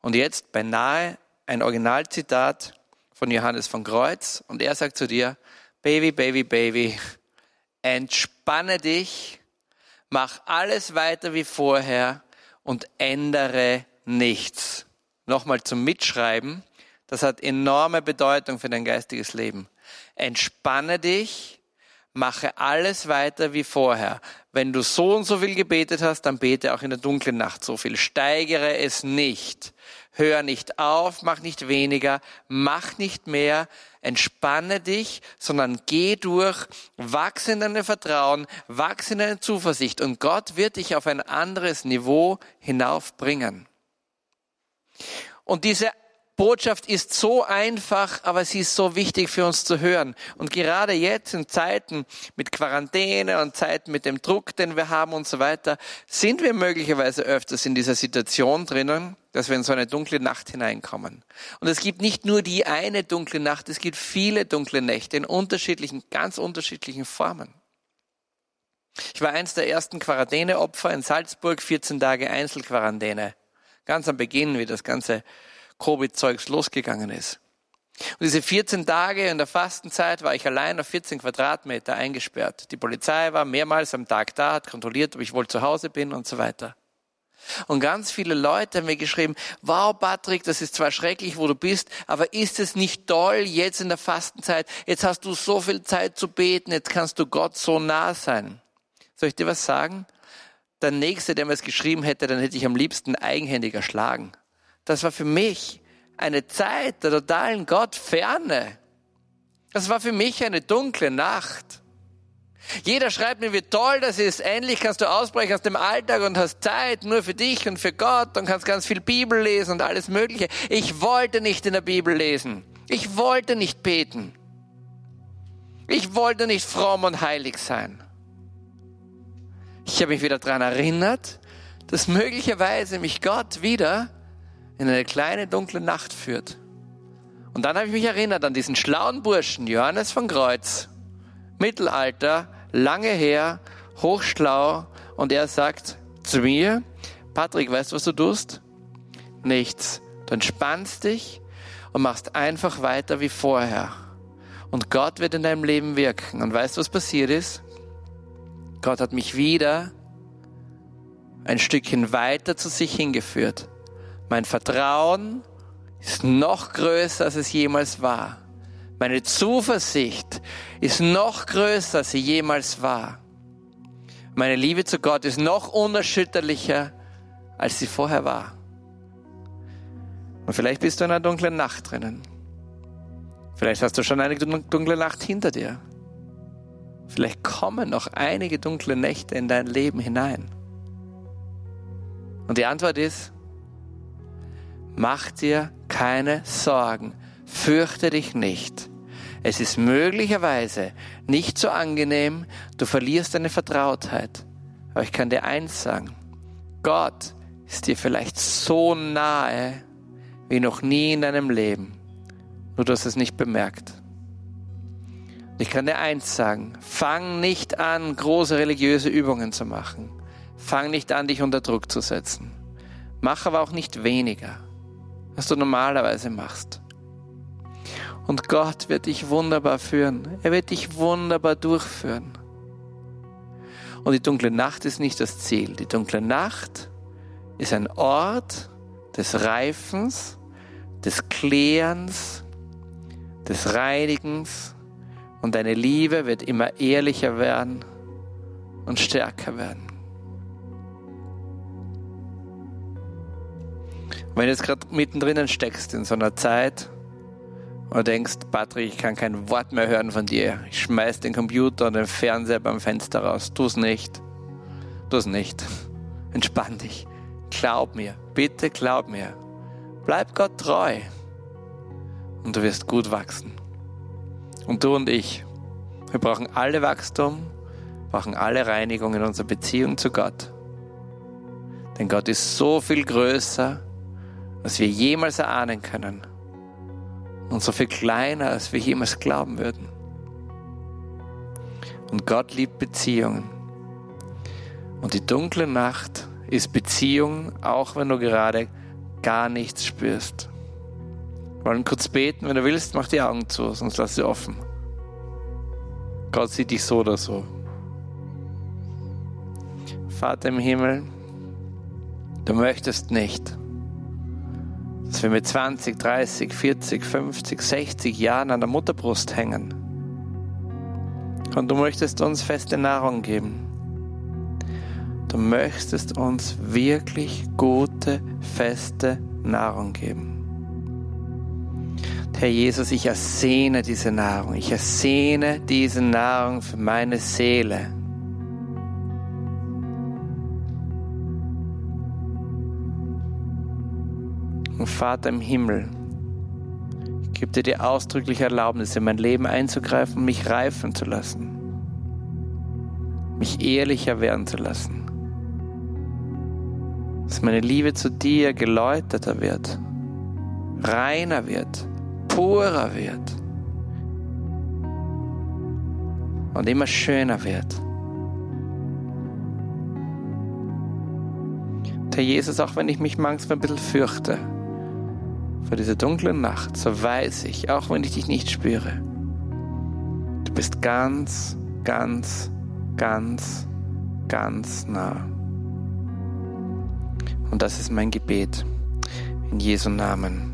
Und 0.00 0.14
jetzt 0.14 0.52
beinahe 0.52 1.18
ein 1.46 1.62
Originalzitat 1.62 2.74
von 3.12 3.30
Johannes 3.30 3.66
von 3.66 3.84
Kreuz. 3.84 4.42
Und 4.48 4.62
er 4.62 4.74
sagt 4.74 4.96
zu 4.96 5.06
dir, 5.06 5.36
Baby, 5.82 6.12
Baby, 6.12 6.44
Baby, 6.44 6.98
entspanne 7.82 8.78
dich, 8.78 9.40
mach 10.08 10.40
alles 10.46 10.94
weiter 10.94 11.34
wie 11.34 11.44
vorher 11.44 12.22
und 12.62 12.88
ändere 12.98 13.84
nichts. 14.04 14.86
Nochmal 15.26 15.62
zum 15.62 15.84
Mitschreiben. 15.84 16.62
Das 17.06 17.22
hat 17.22 17.42
enorme 17.42 18.02
Bedeutung 18.02 18.58
für 18.58 18.68
dein 18.68 18.84
geistiges 18.84 19.34
Leben. 19.34 19.68
Entspanne 20.14 20.98
dich, 20.98 21.60
mache 22.14 22.56
alles 22.56 23.08
weiter 23.08 23.52
wie 23.52 23.64
vorher. 23.64 24.20
Wenn 24.52 24.72
du 24.72 24.82
so 24.82 25.16
und 25.16 25.24
so 25.24 25.38
viel 25.38 25.54
gebetet 25.54 26.00
hast, 26.00 26.22
dann 26.22 26.38
bete 26.38 26.72
auch 26.72 26.82
in 26.82 26.90
der 26.90 26.98
dunklen 26.98 27.36
Nacht 27.36 27.64
so 27.64 27.76
viel. 27.76 27.96
Steigere 27.96 28.78
es 28.78 29.02
nicht. 29.02 29.74
Hör 30.12 30.44
nicht 30.44 30.78
auf, 30.78 31.22
mach 31.22 31.40
nicht 31.40 31.66
weniger, 31.66 32.20
mach 32.46 32.98
nicht 32.98 33.26
mehr, 33.26 33.68
entspanne 34.00 34.78
dich, 34.78 35.22
sondern 35.40 35.80
geh 35.86 36.14
durch, 36.14 36.68
wachse 36.96 37.50
in 37.50 37.60
deinem 37.60 37.84
Vertrauen, 37.84 38.46
wachse 38.68 39.14
in 39.14 39.18
deiner 39.18 39.40
Zuversicht 39.40 40.00
und 40.00 40.20
Gott 40.20 40.56
wird 40.56 40.76
dich 40.76 40.94
auf 40.94 41.08
ein 41.08 41.20
anderes 41.20 41.84
Niveau 41.84 42.38
hinaufbringen. 42.60 43.66
Und 45.42 45.64
diese 45.64 45.90
Botschaft 46.36 46.86
ist 46.86 47.14
so 47.14 47.44
einfach, 47.44 48.24
aber 48.24 48.44
sie 48.44 48.60
ist 48.60 48.74
so 48.74 48.96
wichtig 48.96 49.30
für 49.30 49.46
uns 49.46 49.64
zu 49.64 49.78
hören. 49.78 50.16
Und 50.36 50.50
gerade 50.50 50.92
jetzt 50.92 51.32
in 51.32 51.48
Zeiten 51.48 52.06
mit 52.34 52.50
Quarantäne 52.50 53.40
und 53.40 53.54
Zeiten 53.54 53.92
mit 53.92 54.04
dem 54.04 54.20
Druck, 54.20 54.56
den 54.56 54.74
wir 54.76 54.88
haben 54.88 55.12
und 55.12 55.28
so 55.28 55.38
weiter, 55.38 55.78
sind 56.08 56.42
wir 56.42 56.52
möglicherweise 56.52 57.22
öfters 57.22 57.66
in 57.66 57.76
dieser 57.76 57.94
Situation 57.94 58.66
drinnen, 58.66 59.16
dass 59.30 59.48
wir 59.48 59.54
in 59.54 59.62
so 59.62 59.72
eine 59.72 59.86
dunkle 59.86 60.18
Nacht 60.18 60.50
hineinkommen. 60.50 61.24
Und 61.60 61.68
es 61.68 61.78
gibt 61.78 62.02
nicht 62.02 62.24
nur 62.24 62.42
die 62.42 62.66
eine 62.66 63.04
dunkle 63.04 63.38
Nacht, 63.38 63.68
es 63.68 63.78
gibt 63.78 63.96
viele 63.96 64.44
dunkle 64.44 64.82
Nächte 64.82 65.16
in 65.16 65.24
unterschiedlichen, 65.24 66.02
ganz 66.10 66.38
unterschiedlichen 66.38 67.04
Formen. 67.04 67.54
Ich 69.14 69.20
war 69.20 69.30
eins 69.30 69.54
der 69.54 69.68
ersten 69.68 70.00
Quarantäneopfer 70.00 70.92
in 70.92 71.02
Salzburg, 71.02 71.62
14 71.62 72.00
Tage 72.00 72.28
Einzelquarantäne. 72.28 73.34
Ganz 73.84 74.08
am 74.08 74.16
Beginn, 74.16 74.58
wie 74.58 74.66
das 74.66 74.82
Ganze 74.82 75.22
Covid-Zeugs 75.78 76.48
losgegangen 76.48 77.10
ist. 77.10 77.40
Und 78.18 78.22
diese 78.22 78.42
14 78.42 78.86
Tage 78.86 79.28
in 79.28 79.38
der 79.38 79.46
Fastenzeit 79.46 80.22
war 80.22 80.34
ich 80.34 80.46
allein 80.46 80.80
auf 80.80 80.88
14 80.88 81.20
Quadratmeter 81.20 81.94
eingesperrt. 81.94 82.70
Die 82.72 82.76
Polizei 82.76 83.32
war 83.32 83.44
mehrmals 83.44 83.94
am 83.94 84.06
Tag 84.06 84.34
da, 84.34 84.54
hat 84.54 84.68
kontrolliert, 84.68 85.14
ob 85.14 85.22
ich 85.22 85.32
wohl 85.32 85.46
zu 85.46 85.62
Hause 85.62 85.90
bin 85.90 86.12
und 86.12 86.26
so 86.26 86.38
weiter. 86.38 86.74
Und 87.66 87.80
ganz 87.80 88.10
viele 88.10 88.34
Leute 88.34 88.78
haben 88.78 88.86
mir 88.86 88.96
geschrieben, 88.96 89.34
wow 89.62 89.96
Patrick, 89.96 90.44
das 90.44 90.62
ist 90.62 90.74
zwar 90.74 90.90
schrecklich, 90.90 91.36
wo 91.36 91.46
du 91.46 91.54
bist, 91.54 91.88
aber 92.06 92.32
ist 92.32 92.58
es 92.58 92.74
nicht 92.74 93.06
toll 93.06 93.36
jetzt 93.36 93.80
in 93.80 93.88
der 93.88 93.98
Fastenzeit? 93.98 94.66
Jetzt 94.86 95.04
hast 95.04 95.24
du 95.24 95.34
so 95.34 95.60
viel 95.60 95.82
Zeit 95.82 96.18
zu 96.18 96.28
beten, 96.28 96.72
jetzt 96.72 96.90
kannst 96.90 97.18
du 97.18 97.26
Gott 97.26 97.56
so 97.56 97.78
nah 97.78 98.14
sein. 98.14 98.60
Soll 99.14 99.28
ich 99.28 99.36
dir 99.36 99.46
was 99.46 99.64
sagen? 99.64 100.06
Der 100.82 100.90
Nächste, 100.90 101.34
der 101.34 101.44
mir 101.44 101.52
es 101.52 101.62
geschrieben 101.62 102.02
hätte, 102.02 102.26
dann 102.26 102.40
hätte 102.40 102.56
ich 102.56 102.66
am 102.66 102.76
liebsten 102.76 103.14
eigenhändig 103.14 103.74
erschlagen. 103.74 104.32
Das 104.84 105.02
war 105.02 105.12
für 105.12 105.24
mich 105.24 105.80
eine 106.16 106.46
Zeit 106.46 107.02
der 107.02 107.10
totalen 107.10 107.66
Gottferne. 107.66 108.78
Das 109.72 109.88
war 109.88 110.00
für 110.00 110.12
mich 110.12 110.44
eine 110.44 110.60
dunkle 110.60 111.10
Nacht. 111.10 111.80
Jeder 112.84 113.10
schreibt 113.10 113.40
mir, 113.40 113.52
wie 113.52 113.62
toll 113.62 114.00
das 114.00 114.18
ist. 114.18 114.40
Endlich 114.40 114.80
kannst 114.80 115.00
du 115.00 115.10
ausbrechen 115.10 115.54
aus 115.54 115.62
dem 115.62 115.76
Alltag 115.76 116.22
und 116.22 116.38
hast 116.38 116.62
Zeit 116.62 117.04
nur 117.04 117.22
für 117.22 117.34
dich 117.34 117.68
und 117.68 117.78
für 117.78 117.92
Gott 117.92 118.38
und 118.38 118.46
kannst 118.46 118.64
ganz 118.64 118.86
viel 118.86 119.00
Bibel 119.00 119.40
lesen 119.40 119.72
und 119.72 119.82
alles 119.82 120.08
Mögliche. 120.08 120.48
Ich 120.70 121.00
wollte 121.00 121.40
nicht 121.40 121.66
in 121.66 121.74
der 121.74 121.82
Bibel 121.82 122.14
lesen. 122.14 122.64
Ich 122.88 123.16
wollte 123.16 123.56
nicht 123.56 123.82
beten. 123.82 124.34
Ich 125.88 126.14
wollte 126.14 126.46
nicht 126.46 126.64
fromm 126.64 127.04
und 127.04 127.20
heilig 127.20 127.58
sein. 127.58 128.02
Ich 129.84 130.00
habe 130.00 130.12
mich 130.12 130.22
wieder 130.22 130.38
daran 130.38 130.62
erinnert, 130.62 131.40
dass 131.88 132.08
möglicherweise 132.08 132.98
mich 132.98 133.20
Gott 133.20 133.60
wieder 133.60 134.08
in 134.78 134.88
eine 134.88 135.04
kleine 135.04 135.46
dunkle 135.46 135.80
Nacht 135.80 136.12
führt. 136.12 136.58
Und 137.54 137.64
dann 137.64 137.76
habe 137.76 137.86
ich 137.86 137.92
mich 137.92 138.04
erinnert 138.04 138.44
an 138.44 138.54
diesen 138.54 138.74
schlauen 138.76 139.22
Burschen, 139.22 139.66
Johannes 139.66 140.10
von 140.10 140.26
Kreuz, 140.26 140.88
Mittelalter, 141.58 142.48
lange 142.72 143.08
her, 143.08 143.60
hochschlau, 144.02 144.86
und 145.16 145.30
er 145.30 145.46
sagt 145.46 145.96
zu 146.24 146.40
mir, 146.40 146.82
Patrick, 147.34 147.70
weißt 147.70 147.92
du, 147.92 147.96
was 147.96 148.04
du 148.04 148.12
tust? 148.12 148.62
Nichts. 149.44 150.00
Du 150.26 150.34
entspannst 150.34 151.04
dich 151.04 151.40
und 151.92 152.02
machst 152.02 152.34
einfach 152.34 152.82
weiter 152.82 153.20
wie 153.20 153.28
vorher. 153.28 153.92
Und 154.70 154.90
Gott 154.90 155.20
wird 155.20 155.34
in 155.34 155.42
deinem 155.42 155.62
Leben 155.62 155.96
wirken. 155.96 156.42
Und 156.42 156.52
weißt 156.52 156.76
du, 156.76 156.80
was 156.80 156.88
passiert 156.88 157.30
ist? 157.30 157.62
Gott 158.82 159.00
hat 159.00 159.12
mich 159.12 159.36
wieder 159.36 159.92
ein 161.44 161.58
Stückchen 161.58 162.12
weiter 162.12 162.56
zu 162.56 162.68
sich 162.68 162.94
hingeführt. 162.94 163.68
Mein 164.28 164.44
Vertrauen 164.44 165.42
ist 166.00 166.24
noch 166.24 166.72
größer, 166.72 167.24
als 167.24 167.36
es 167.36 167.52
jemals 167.52 168.00
war. 168.00 168.38
Meine 168.98 169.22
Zuversicht 169.22 170.40
ist 170.80 171.00
noch 171.00 171.46
größer, 171.46 171.98
als 171.98 172.10
sie 172.12 172.20
jemals 172.20 172.80
war. 172.82 173.18
Meine 174.34 174.56
Liebe 174.56 174.84
zu 174.84 174.98
Gott 174.98 175.24
ist 175.24 175.38
noch 175.38 175.68
unerschütterlicher, 175.68 176.92
als 177.58 177.78
sie 177.78 177.86
vorher 177.86 178.24
war. 178.24 178.52
Und 180.46 180.52
vielleicht 180.52 180.80
bist 180.80 181.00
du 181.00 181.04
in 181.04 181.10
einer 181.10 181.20
dunklen 181.20 181.56
Nacht 181.56 181.90
drinnen. 181.90 182.22
Vielleicht 183.56 183.82
hast 183.82 183.96
du 183.96 184.02
schon 184.02 184.20
eine 184.20 184.36
dunkle 184.36 184.96
Nacht 184.96 185.22
hinter 185.22 185.50
dir. 185.50 185.80
Vielleicht 187.08 187.44
kommen 187.44 187.90
noch 187.90 188.08
einige 188.08 188.58
dunkle 188.58 188.96
Nächte 188.96 189.34
in 189.36 189.48
dein 189.48 189.66
Leben 189.66 190.00
hinein. 190.00 190.50
Und 192.48 192.58
die 192.58 192.66
Antwort 192.66 192.98
ist, 192.98 193.33
Mach 194.96 195.30
dir 195.30 195.72
keine 195.88 196.42
Sorgen. 196.44 197.14
Fürchte 197.46 198.10
dich 198.10 198.34
nicht. 198.34 198.90
Es 199.42 199.60
ist 199.60 199.76
möglicherweise 199.76 200.92
nicht 201.26 201.58
so 201.58 201.68
angenehm, 201.68 202.46
du 202.78 202.86
verlierst 202.86 203.34
deine 203.34 203.50
Vertrautheit. 203.50 204.46
Aber 204.94 205.02
ich 205.02 205.12
kann 205.12 205.30
dir 205.30 205.44
eins 205.44 205.82
sagen, 205.82 206.14
Gott 206.82 207.34
ist 207.66 207.86
dir 207.86 207.96
vielleicht 207.96 208.38
so 208.38 208.94
nahe 208.94 209.82
wie 210.48 210.60
noch 210.60 210.82
nie 210.82 211.12
in 211.12 211.22
deinem 211.22 211.50
Leben. 211.50 211.92
Nur 212.76 212.84
du 212.84 212.92
hast 212.92 213.06
es 213.06 213.16
nicht 213.16 213.36
bemerkt. 213.36 213.92
Ich 215.58 215.70
kann 215.70 215.86
dir 215.86 215.98
eins 215.98 216.36
sagen, 216.36 216.72
fang 216.80 217.40
nicht 217.40 217.78
an, 217.78 218.16
große 218.16 218.58
religiöse 218.58 219.08
Übungen 219.08 219.52
zu 219.52 219.64
machen. 219.64 220.10
Fang 220.56 220.90
nicht 220.90 221.12
an, 221.12 221.28
dich 221.28 221.42
unter 221.42 221.60
Druck 221.60 221.90
zu 221.92 222.00
setzen. 222.00 222.50
Mach 223.20 223.46
aber 223.46 223.60
auch 223.60 223.72
nicht 223.72 224.02
weniger, 224.02 224.58
was 225.36 225.48
du 225.48 225.56
normalerweise 225.56 226.30
machst. 226.30 226.80
Und 228.26 228.48
Gott 228.48 228.88
wird 228.88 229.06
dich 229.06 229.28
wunderbar 229.28 229.78
führen. 229.78 230.38
Er 230.42 230.52
wird 230.52 230.70
dich 230.70 230.96
wunderbar 230.96 231.56
durchführen. 231.56 232.32
Und 234.04 234.12
die 234.12 234.22
dunkle 234.22 234.50
Nacht 234.50 234.84
ist 234.84 235.00
nicht 235.00 235.20
das 235.20 235.38
Ziel. 235.38 235.76
Die 235.76 235.86
dunkle 235.86 236.20
Nacht 236.20 236.90
ist 237.58 237.72
ein 237.72 237.86
Ort 237.90 238.70
des 239.16 239.44
Reifens, 239.44 240.38
des 241.04 241.28
Klärens, 241.28 242.44
des 243.48 243.74
Reinigens. 243.74 244.74
Und 245.42 245.54
deine 245.54 245.74
Liebe 245.74 246.24
wird 246.26 246.42
immer 246.42 246.80
ehrlicher 246.80 247.38
werden 247.38 247.84
und 248.86 248.98
stärker 248.98 249.56
werden. 249.56 249.93
Wenn 254.34 254.44
du 254.44 254.50
jetzt 254.50 254.62
gerade 254.62 254.86
mittendrin 254.90 255.48
steckst 255.48 255.94
in 255.94 256.04
so 256.04 256.14
einer 256.14 256.34
Zeit, 256.36 256.90
und 257.94 258.08
denkst, 258.08 258.38
Patrick, 258.50 258.92
ich 258.92 258.98
kann 258.98 259.14
kein 259.14 259.48
Wort 259.48 259.72
mehr 259.72 259.86
hören 259.86 260.10
von 260.10 260.26
dir. 260.26 260.58
Ich 260.68 260.82
schmeiß 260.82 261.20
den 261.20 261.32
Computer 261.32 261.86
und 261.86 261.92
den 261.94 262.08
Fernseher 262.08 262.58
beim 262.58 262.80
Fenster 262.80 263.20
raus. 263.20 263.52
Tu's 263.54 263.76
nicht. 263.76 264.20
Tu's 265.10 265.26
nicht. 265.26 265.64
Entspann 266.32 266.76
dich. 266.78 267.06
Glaub 267.50 267.94
mir. 267.94 268.16
Bitte 268.34 268.70
glaub 268.70 269.08
mir. 269.08 269.34
Bleib 270.06 270.34
Gott 270.34 270.58
treu. 270.58 270.96
Und 272.42 272.56
du 272.56 272.62
wirst 272.62 272.88
gut 272.88 273.12
wachsen. 273.12 273.52
Und 274.66 274.82
du 274.82 274.96
und 274.96 275.08
ich, 275.08 275.44
wir 276.10 276.18
brauchen 276.18 276.48
alle 276.52 276.82
Wachstum, 276.82 277.46
brauchen 278.10 278.34
alle 278.34 278.66
Reinigung 278.66 279.14
in 279.14 279.22
unserer 279.22 279.46
Beziehung 279.46 279.98
zu 279.98 280.10
Gott. 280.10 280.52
Denn 281.98 282.08
Gott 282.08 282.28
ist 282.28 282.56
so 282.56 282.80
viel 282.80 283.04
größer, 283.04 283.80
als 284.64 284.80
wir 284.80 284.88
jemals 284.88 285.38
erahnen 285.38 285.82
können 285.82 286.22
und 287.50 287.62
so 287.62 287.70
viel 287.70 287.86
kleiner, 287.86 288.48
als 288.48 288.72
wir 288.72 288.80
jemals 288.80 289.20
glauben 289.20 289.58
würden. 289.58 289.88
Und 292.10 292.26
Gott 292.26 292.54
liebt 292.54 292.78
Beziehungen. 292.78 293.44
Und 295.02 295.14
die 295.14 295.24
dunkle 295.24 295.66
Nacht 295.66 296.28
ist 296.48 296.72
Beziehung, 296.72 297.52
auch 297.62 297.94
wenn 297.94 298.08
du 298.08 298.18
gerade 298.18 298.68
gar 299.22 299.48
nichts 299.48 299.84
spürst. 299.84 300.48
Wir 301.58 301.66
wollen 301.66 301.84
kurz 301.84 302.08
beten, 302.08 302.48
wenn 302.48 302.56
du 302.56 302.64
willst, 302.64 302.94
mach 302.94 303.08
die 303.08 303.20
Augen 303.20 303.48
zu, 303.48 303.74
sonst 303.74 303.98
lass 303.98 304.14
sie 304.14 304.22
offen. 304.22 304.56
Gott 306.32 306.50
sieht 306.50 306.70
dich 306.70 306.82
so 306.82 307.00
oder 307.00 307.16
so. 307.16 307.44
Vater 310.08 310.48
im 310.48 310.58
Himmel, 310.58 311.04
du 312.44 312.54
möchtest 312.54 313.10
nicht, 313.10 313.56
dass 315.06 315.22
wir 315.22 315.30
mit 315.30 315.46
20, 315.46 315.98
30, 315.98 316.52
40, 316.52 317.04
50, 317.04 317.62
60 317.62 318.18
Jahren 318.18 318.50
an 318.50 318.60
der 318.60 318.68
Mutterbrust 318.68 319.36
hängen. 319.36 319.74
Und 321.54 321.70
du 321.70 321.74
möchtest 321.74 322.20
uns 322.20 322.42
feste 322.42 322.76
Nahrung 322.76 323.22
geben. 323.22 323.60
Du 325.28 325.38
möchtest 325.38 326.16
uns 326.16 326.56
wirklich 326.60 327.44
gute, 327.56 328.20
feste 328.40 329.18
Nahrung 329.42 329.92
geben. 329.92 330.34
Herr 332.38 332.48
Jesus, 332.48 332.90
ich 332.90 333.06
ersehne 333.06 333.82
diese 333.82 334.10
Nahrung. 334.10 334.54
Ich 334.54 334.70
ersehne 334.70 335.60
diese 335.60 336.02
Nahrung 336.02 336.62
für 336.62 336.76
meine 336.76 337.18
Seele. 337.18 337.92
Vater 344.94 345.28
im 345.28 345.40
Himmel, 345.40 345.88
ich 347.24 347.40
gebe 347.40 347.50
dir 347.50 347.64
die 347.64 347.78
ausdrückliche 347.78 348.44
Erlaubnis, 348.44 348.94
in 348.94 349.02
mein 349.02 349.18
Leben 349.18 349.44
einzugreifen 349.44 350.24
mich 350.24 350.48
reifen 350.48 350.94
zu 350.94 351.04
lassen. 351.04 351.50
Mich 353.38 353.60
ehrlicher 353.60 354.20
werden 354.20 354.46
zu 354.46 354.56
lassen. 354.56 355.04
Dass 357.26 357.42
meine 357.42 357.58
Liebe 357.58 357.92
zu 357.92 358.08
dir 358.08 358.54
geläuterter 358.54 359.40
wird, 359.40 359.80
reiner 360.84 361.48
wird, 361.48 361.88
purer 362.28 362.94
wird 362.94 363.36
und 366.54 366.68
immer 366.68 366.86
schöner 366.86 367.42
wird. 367.42 367.80
Herr 372.14 372.22
Jesus, 372.22 372.60
auch 372.60 372.76
wenn 372.76 372.88
ich 372.88 373.00
mich 373.00 373.18
manchmal 373.18 373.58
ein 373.58 373.60
bisschen 373.60 373.76
fürchte, 373.76 374.38
vor 375.68 375.76
dieser 375.76 375.96
dunklen 375.96 376.40
Nacht, 376.40 376.76
so 376.76 377.02
weiß 377.02 377.44
ich, 377.44 377.70
auch 377.70 377.90
wenn 377.90 378.04
ich 378.04 378.14
dich 378.14 378.28
nicht 378.28 378.50
spüre, 378.50 379.00
du 380.44 380.52
bist 380.52 380.82
ganz, 380.82 381.56
ganz, 381.84 382.50
ganz, 382.96 383.66
ganz 384.28 384.86
nah. 384.86 385.26
Und 387.50 387.62
das 387.62 387.80
ist 387.80 387.90
mein 387.90 388.10
Gebet 388.10 388.64
in 389.50 389.60
Jesu 389.60 389.90
Namen. 389.90 390.53